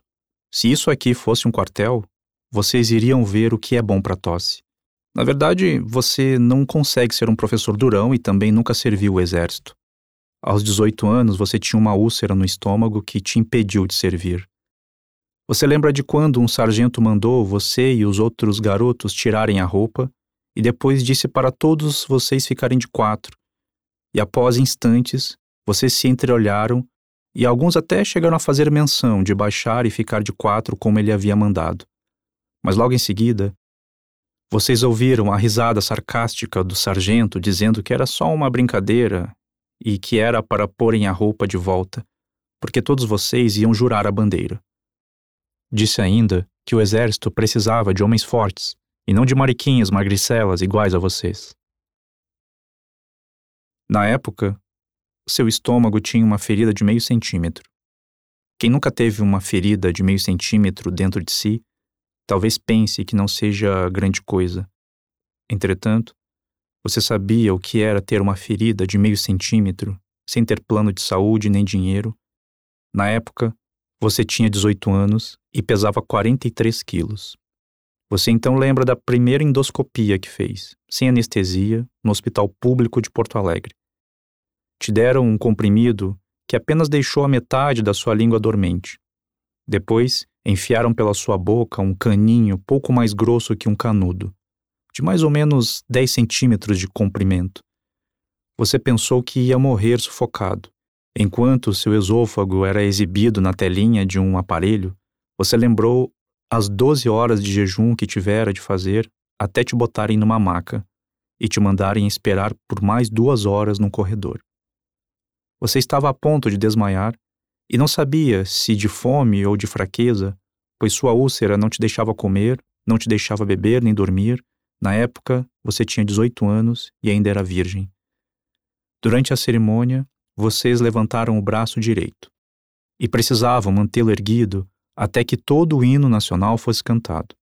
Se 0.53 0.71
isso 0.71 0.91
aqui 0.91 1.15
fosse 1.15 1.47
um 1.47 1.51
quartel, 1.51 2.03
vocês 2.51 2.91
iriam 2.91 3.25
ver 3.25 3.51
o 3.51 3.57
que 3.57 3.75
é 3.75 3.81
bom 3.81 3.99
para 3.99 4.15
tosse. 4.15 4.64
Na 5.15 5.23
verdade, 5.23 5.79
você 5.79 6.37
não 6.37 6.65
consegue 6.65 7.15
ser 7.15 7.29
um 7.29 7.35
professor 7.35 7.77
durão 7.77 8.13
e 8.13 8.19
também 8.19 8.51
nunca 8.51 8.73
serviu 8.73 9.13
o 9.13 9.21
exército. 9.21 9.73
Aos 10.43 10.61
18 10.61 11.07
anos, 11.07 11.37
você 11.37 11.57
tinha 11.57 11.79
uma 11.79 11.93
úlcera 11.93 12.35
no 12.35 12.43
estômago 12.43 13.01
que 13.01 13.21
te 13.21 13.39
impediu 13.39 13.87
de 13.87 13.93
servir. 13.93 14.45
Você 15.47 15.65
lembra 15.65 15.93
de 15.93 16.03
quando 16.03 16.41
um 16.41 16.47
sargento 16.47 17.01
mandou 17.01 17.45
você 17.45 17.93
e 17.93 18.05
os 18.05 18.19
outros 18.19 18.59
garotos 18.59 19.13
tirarem 19.13 19.59
a 19.61 19.65
roupa 19.65 20.11
e 20.55 20.61
depois 20.61 21.03
disse 21.03 21.27
para 21.27 21.51
todos 21.51 22.05
vocês 22.09 22.45
ficarem 22.45 22.77
de 22.77 22.87
quatro? 22.87 23.37
E 24.13 24.19
após 24.19 24.57
instantes, 24.57 25.37
vocês 25.65 25.93
se 25.93 26.07
entreolharam 26.09 26.85
e 27.33 27.45
alguns 27.45 27.77
até 27.77 28.03
chegaram 28.03 28.35
a 28.35 28.39
fazer 28.39 28.69
menção 28.69 29.23
de 29.23 29.33
baixar 29.33 29.85
e 29.85 29.89
ficar 29.89 30.21
de 30.21 30.33
quatro 30.33 30.75
como 30.75 30.99
ele 30.99 31.11
havia 31.11 31.35
mandado. 31.35 31.85
Mas 32.63 32.75
logo 32.75 32.93
em 32.93 32.97
seguida, 32.97 33.53
vocês 34.51 34.83
ouviram 34.83 35.31
a 35.31 35.37
risada 35.37 35.81
sarcástica 35.81 36.63
do 36.63 36.75
sargento 36.75 37.39
dizendo 37.39 37.81
que 37.81 37.93
era 37.93 38.05
só 38.05 38.33
uma 38.33 38.49
brincadeira 38.49 39.35
e 39.83 39.97
que 39.97 40.19
era 40.19 40.41
para 40.41 40.67
porem 40.67 41.07
a 41.07 41.11
roupa 41.11 41.47
de 41.47 41.57
volta, 41.57 42.05
porque 42.61 42.81
todos 42.81 43.05
vocês 43.05 43.57
iam 43.57 43.73
jurar 43.73 44.07
a 44.07 44.11
bandeira. 44.11 44.61
Disse 45.71 46.01
ainda 46.01 46.47
que 46.65 46.75
o 46.75 46.81
exército 46.81 47.29
precisava 47.29 47.93
de 47.93 48.03
homens 48.03 48.23
fortes 48.23 48.75
e 49.07 49.13
não 49.13 49.25
de 49.25 49.35
mariquinhas 49.35 49.89
magricelas 49.91 50.61
iguais 50.61 50.95
a 50.95 50.99
vocês. 50.99 51.53
Na 53.89 54.07
época, 54.07 54.59
seu 55.27 55.47
estômago 55.47 55.99
tinha 55.99 56.25
uma 56.25 56.39
ferida 56.39 56.73
de 56.73 56.83
meio 56.83 57.01
centímetro. 57.01 57.63
Quem 58.59 58.69
nunca 58.69 58.91
teve 58.91 59.21
uma 59.21 59.41
ferida 59.41 59.91
de 59.91 60.01
meio 60.01 60.19
centímetro 60.19 60.89
dentro 60.91 61.23
de 61.23 61.31
si, 61.31 61.61
talvez 62.27 62.57
pense 62.57 63.03
que 63.05 63.15
não 63.15 63.27
seja 63.27 63.89
grande 63.89 64.21
coisa. 64.21 64.69
Entretanto, 65.49 66.15
você 66.83 67.01
sabia 67.01 67.53
o 67.53 67.59
que 67.59 67.81
era 67.81 68.01
ter 68.01 68.21
uma 68.21 68.35
ferida 68.35 68.85
de 68.85 68.97
meio 68.97 69.17
centímetro, 69.17 69.99
sem 70.29 70.45
ter 70.45 70.61
plano 70.61 70.93
de 70.93 71.01
saúde 71.01 71.49
nem 71.49 71.63
dinheiro? 71.63 72.15
Na 72.93 73.09
época, 73.09 73.55
você 74.01 74.23
tinha 74.23 74.49
18 74.49 74.91
anos 74.91 75.37
e 75.53 75.61
pesava 75.61 76.01
43 76.01 76.83
quilos. 76.83 77.35
Você 78.09 78.29
então 78.29 78.55
lembra 78.55 78.85
da 78.85 78.95
primeira 78.95 79.43
endoscopia 79.43 80.19
que 80.19 80.29
fez, 80.29 80.75
sem 80.89 81.09
anestesia, 81.09 81.87
no 82.03 82.11
Hospital 82.11 82.47
Público 82.61 83.01
de 83.01 83.09
Porto 83.09 83.37
Alegre. 83.37 83.73
Te 84.79 84.91
deram 84.91 85.27
um 85.27 85.37
comprimido 85.37 86.15
que 86.47 86.55
apenas 86.55 86.87
deixou 86.87 87.23
a 87.23 87.27
metade 87.27 87.81
da 87.81 87.93
sua 87.93 88.13
língua 88.13 88.39
dormente. 88.39 88.99
Depois, 89.67 90.27
enfiaram 90.45 90.93
pela 90.93 91.13
sua 91.13 91.37
boca 91.37 91.81
um 91.81 91.93
caninho 91.93 92.57
pouco 92.57 92.93
mais 92.93 93.13
grosso 93.13 93.55
que 93.55 93.67
um 93.67 93.75
canudo, 93.75 94.33
de 94.93 95.01
mais 95.01 95.23
ou 95.23 95.29
menos 95.29 95.83
10 95.89 96.11
centímetros 96.11 96.77
de 96.77 96.87
comprimento. 96.87 97.61
Você 98.57 98.77
pensou 98.77 99.23
que 99.23 99.39
ia 99.39 99.57
morrer 99.57 99.99
sufocado. 99.99 100.69
Enquanto 101.17 101.73
seu 101.73 101.95
esôfago 101.95 102.65
era 102.65 102.83
exibido 102.83 103.41
na 103.41 103.53
telinha 103.53 104.05
de 104.05 104.19
um 104.19 104.37
aparelho, 104.37 104.95
você 105.37 105.57
lembrou 105.57 106.11
as 106.51 106.69
12 106.69 107.09
horas 107.09 107.43
de 107.43 107.51
jejum 107.51 107.95
que 107.95 108.05
tivera 108.05 108.53
de 108.53 108.61
fazer 108.61 109.09
até 109.39 109.63
te 109.63 109.75
botarem 109.75 110.17
numa 110.17 110.39
maca 110.39 110.85
e 111.39 111.47
te 111.47 111.59
mandarem 111.59 112.07
esperar 112.07 112.53
por 112.67 112.81
mais 112.81 113.09
duas 113.09 113.45
horas 113.45 113.79
num 113.79 113.89
corredor. 113.89 114.39
Você 115.59 115.79
estava 115.79 116.09
a 116.09 116.13
ponto 116.13 116.49
de 116.49 116.57
desmaiar 116.57 117.13
e 117.69 117.77
não 117.77 117.87
sabia 117.87 118.45
se 118.45 118.75
de 118.75 118.87
fome 118.87 119.45
ou 119.45 119.57
de 119.57 119.67
fraqueza, 119.67 120.37
pois 120.79 120.93
sua 120.93 121.13
úlcera 121.13 121.57
não 121.57 121.69
te 121.69 121.79
deixava 121.79 122.13
comer, 122.13 122.63
não 122.85 122.97
te 122.97 123.09
deixava 123.09 123.45
beber 123.45 123.81
nem 123.81 123.93
dormir. 123.93 124.43
Na 124.81 124.93
época, 124.93 125.47
você 125.63 125.83
tinha 125.83 126.05
18 126.05 126.45
anos 126.45 126.91
e 127.01 127.09
ainda 127.09 127.29
era 127.29 127.43
virgem. 127.43 127.91
Durante 129.01 129.33
a 129.33 129.37
cerimônia, 129.37 130.07
vocês 130.35 130.81
levantaram 130.81 131.37
o 131.37 131.41
braço 131.41 131.79
direito 131.79 132.29
e 132.99 133.07
precisavam 133.07 133.71
mantê-lo 133.71 134.11
erguido 134.11 134.69
até 134.95 135.23
que 135.23 135.37
todo 135.37 135.77
o 135.77 135.83
hino 135.83 136.07
nacional 136.07 136.57
fosse 136.57 136.83
cantado. 136.83 137.35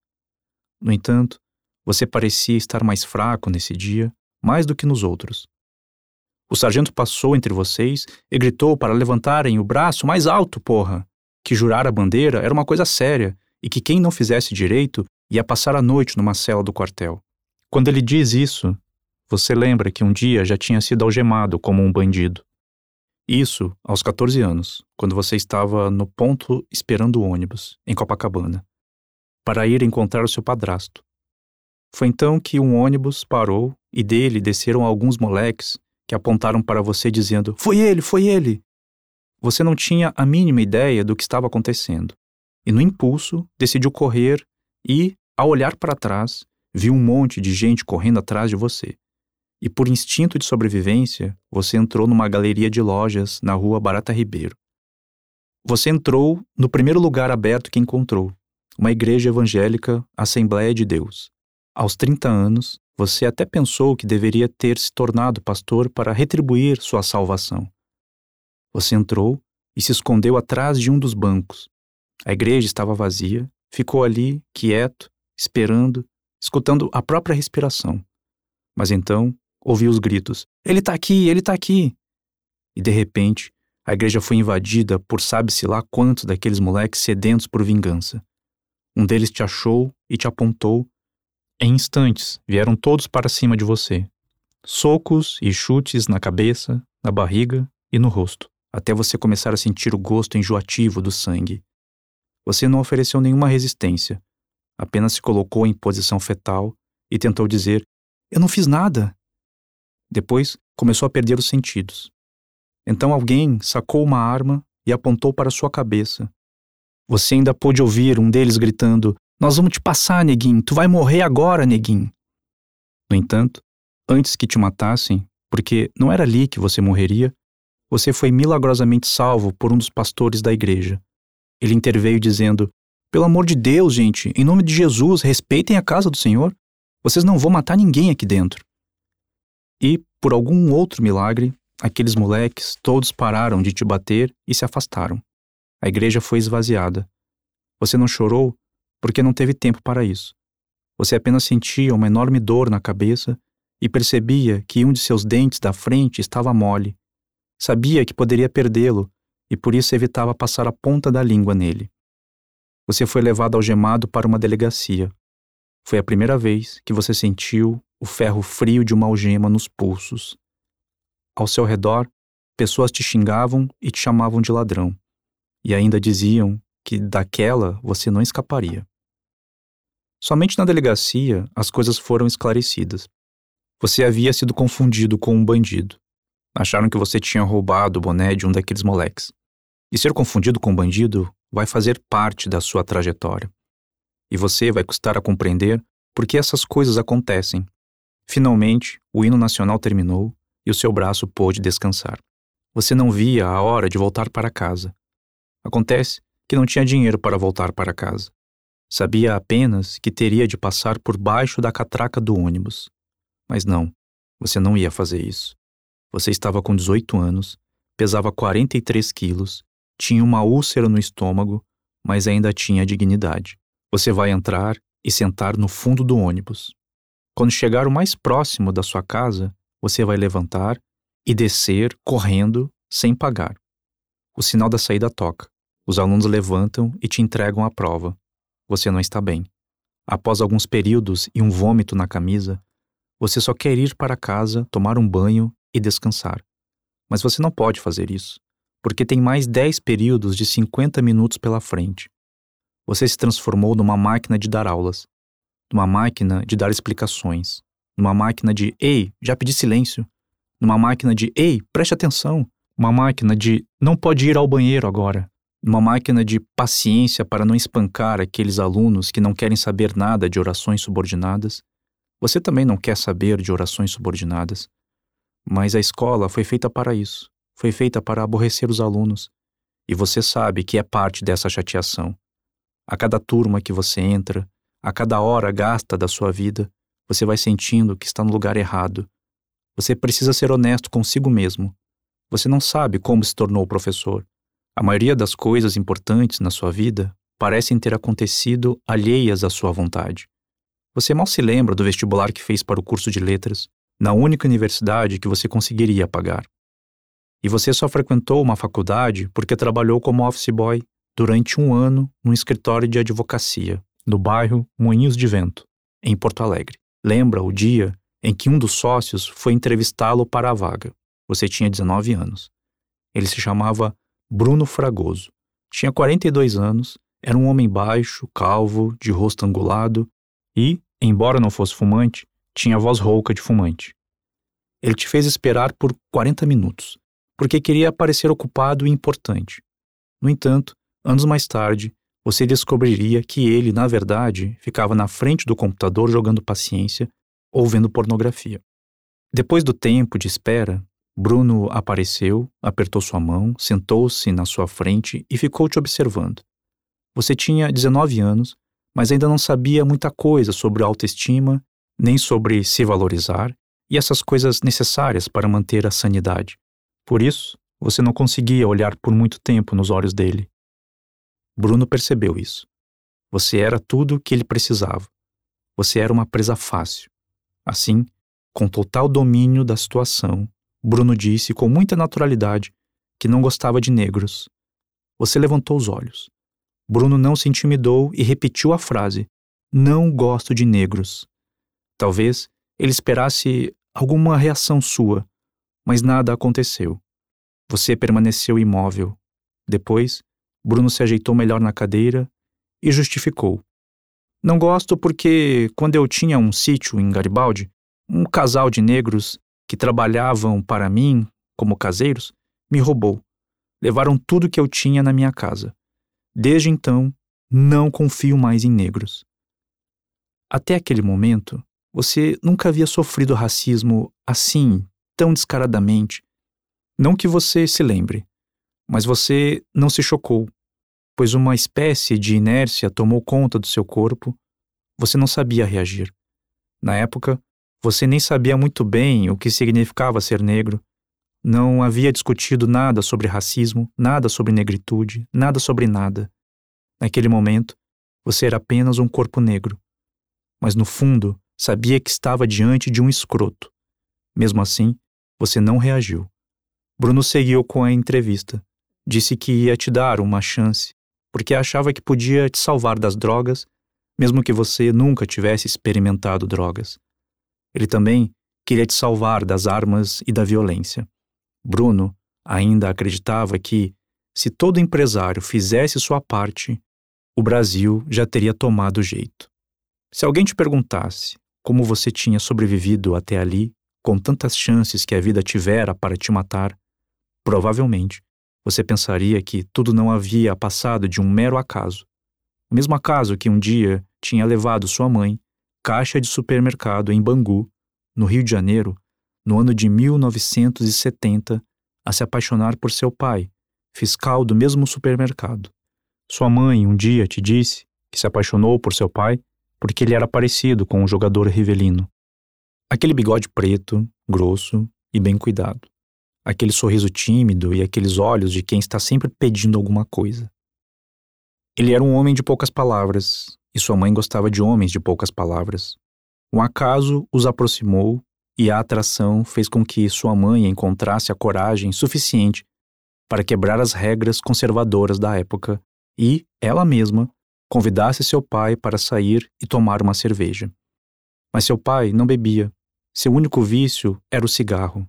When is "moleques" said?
35.17-35.77, 86.59-87.01, 142.15-142.75, 188.83-189.33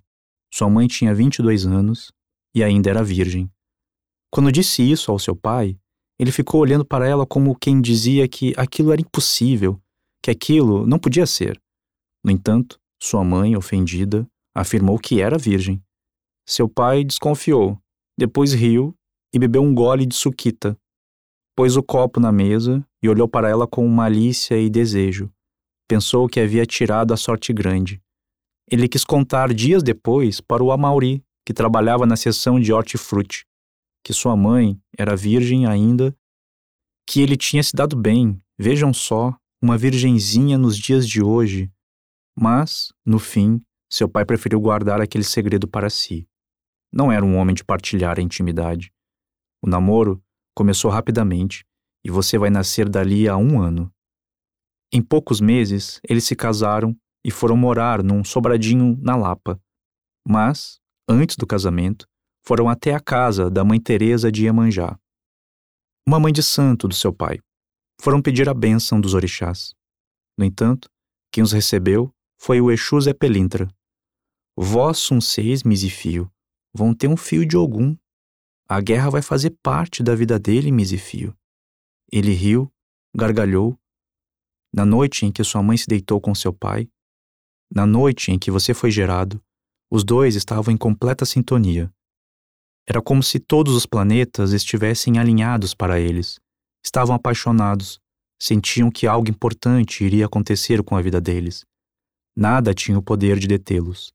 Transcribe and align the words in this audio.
Sua 0.52 0.70
mãe 0.70 0.86
tinha 0.86 1.14
22 1.14 1.66
anos 1.66 2.12
e 2.54 2.64
ainda 2.64 2.88
era 2.88 3.04
virgem. 3.04 3.50
Quando 4.30 4.50
disse 4.50 4.82
isso 4.82 5.10
ao 5.10 5.18
seu 5.18 5.36
pai, 5.36 5.78
ele 6.18 6.30
ficou 6.30 6.60
olhando 6.60 6.84
para 6.84 7.06
ela 7.06 7.26
como 7.26 7.56
quem 7.56 7.80
dizia 7.80 8.28
que 8.28 8.54
aquilo 8.56 8.92
era 8.92 9.00
impossível, 9.00 9.80
que 10.22 10.30
aquilo 10.30 10.86
não 10.86 10.98
podia 10.98 11.26
ser. 11.26 11.60
No 12.24 12.30
entanto, 12.30 12.80
sua 13.02 13.24
mãe, 13.24 13.56
ofendida, 13.56 14.26
afirmou 14.54 14.98
que 14.98 15.20
era 15.20 15.36
virgem. 15.36 15.82
Seu 16.46 16.68
pai 16.68 17.04
desconfiou, 17.04 17.78
depois 18.16 18.52
riu 18.52 18.94
e 19.32 19.38
bebeu 19.38 19.62
um 19.62 19.74
gole 19.74 20.06
de 20.06 20.14
suquita. 20.14 20.78
Pôs 21.56 21.76
o 21.76 21.82
copo 21.82 22.20
na 22.20 22.30
mesa 22.30 22.86
e 23.02 23.08
olhou 23.08 23.28
para 23.28 23.48
ela 23.48 23.66
com 23.66 23.86
malícia 23.88 24.58
e 24.58 24.70
desejo. 24.70 25.30
Pensou 25.88 26.28
que 26.28 26.40
havia 26.40 26.64
tirado 26.64 27.12
a 27.12 27.16
sorte 27.16 27.52
grande. 27.52 28.00
Ele 28.70 28.88
quis 28.88 29.04
contar 29.04 29.52
dias 29.52 29.82
depois 29.82 30.40
para 30.40 30.62
o 30.62 30.72
Amauri, 30.72 31.22
que 31.44 31.52
trabalhava 31.52 32.06
na 32.06 32.16
seção 32.16 32.58
de 32.58 32.72
hortifruti 32.72 33.44
que 34.04 34.12
sua 34.12 34.36
mãe 34.36 34.78
era 34.96 35.16
virgem 35.16 35.66
ainda, 35.66 36.14
que 37.08 37.22
ele 37.22 37.36
tinha 37.36 37.62
se 37.62 37.74
dado 37.74 37.96
bem, 37.96 38.40
vejam 38.58 38.92
só, 38.92 39.34
uma 39.62 39.78
virgenzinha 39.78 40.58
nos 40.58 40.76
dias 40.76 41.08
de 41.08 41.22
hoje. 41.22 41.72
Mas, 42.38 42.92
no 43.04 43.18
fim, 43.18 43.62
seu 43.90 44.06
pai 44.08 44.26
preferiu 44.26 44.60
guardar 44.60 45.00
aquele 45.00 45.24
segredo 45.24 45.66
para 45.66 45.88
si. 45.88 46.28
Não 46.92 47.10
era 47.10 47.24
um 47.24 47.36
homem 47.36 47.54
de 47.54 47.64
partilhar 47.64 48.18
a 48.18 48.22
intimidade. 48.22 48.92
O 49.62 49.68
namoro 49.68 50.22
começou 50.54 50.90
rapidamente 50.90 51.64
e 52.04 52.10
você 52.10 52.36
vai 52.36 52.50
nascer 52.50 52.88
dali 52.88 53.26
a 53.26 53.36
um 53.36 53.60
ano. 53.60 53.90
Em 54.92 55.00
poucos 55.00 55.40
meses, 55.40 55.98
eles 56.06 56.24
se 56.24 56.36
casaram 56.36 56.94
e 57.24 57.30
foram 57.30 57.56
morar 57.56 58.02
num 58.02 58.22
sobradinho 58.22 58.98
na 59.00 59.16
Lapa. 59.16 59.58
Mas, 60.28 60.78
antes 61.08 61.36
do 61.36 61.46
casamento, 61.46 62.06
foram 62.46 62.68
até 62.68 62.94
a 62.94 63.00
casa 63.00 63.50
da 63.50 63.64
mãe 63.64 63.80
Teresa 63.80 64.30
de 64.30 64.44
Iemanjá, 64.44 64.98
uma 66.06 66.20
mãe 66.20 66.32
de 66.32 66.42
santo 66.42 66.86
do 66.86 66.94
seu 66.94 67.12
pai. 67.12 67.40
Foram 68.00 68.20
pedir 68.20 68.48
a 68.48 68.54
bênção 68.54 69.00
dos 69.00 69.14
orixás. 69.14 69.74
No 70.36 70.44
entanto, 70.44 70.90
quem 71.32 71.42
os 71.42 71.52
recebeu 71.52 72.14
foi 72.38 72.60
o 72.60 72.70
Exu 72.70 73.00
Zé 73.00 73.14
Pelintra. 73.14 73.66
Vós 74.54 74.98
sum 74.98 75.20
seis 75.20 75.62
misifio, 75.62 76.30
vão 76.74 76.94
ter 76.94 77.08
um 77.08 77.16
fio 77.16 77.46
de 77.46 77.56
algum. 77.56 77.96
A 78.68 78.80
guerra 78.80 79.08
vai 79.08 79.22
fazer 79.22 79.50
parte 79.62 80.02
da 80.02 80.14
vida 80.14 80.38
dele, 80.38 80.70
misifio. 80.70 81.34
Ele 82.12 82.32
riu, 82.32 82.70
gargalhou. 83.16 83.78
Na 84.72 84.84
noite 84.84 85.24
em 85.24 85.32
que 85.32 85.42
sua 85.42 85.62
mãe 85.62 85.76
se 85.76 85.86
deitou 85.86 86.20
com 86.20 86.34
seu 86.34 86.52
pai, 86.52 86.88
na 87.70 87.86
noite 87.86 88.30
em 88.30 88.38
que 88.38 88.50
você 88.50 88.74
foi 88.74 88.90
gerado, 88.90 89.42
os 89.90 90.04
dois 90.04 90.34
estavam 90.34 90.74
em 90.74 90.76
completa 90.76 91.24
sintonia. 91.24 91.92
Era 92.86 93.00
como 93.00 93.22
se 93.22 93.38
todos 93.38 93.74
os 93.74 93.86
planetas 93.86 94.52
estivessem 94.52 95.18
alinhados 95.18 95.74
para 95.74 95.98
eles. 95.98 96.38
Estavam 96.84 97.16
apaixonados, 97.16 97.98
sentiam 98.38 98.90
que 98.90 99.06
algo 99.06 99.30
importante 99.30 100.04
iria 100.04 100.26
acontecer 100.26 100.82
com 100.82 100.94
a 100.94 101.00
vida 101.00 101.20
deles. 101.20 101.64
Nada 102.36 102.74
tinha 102.74 102.98
o 102.98 103.02
poder 103.02 103.38
de 103.38 103.46
detê-los. 103.46 104.12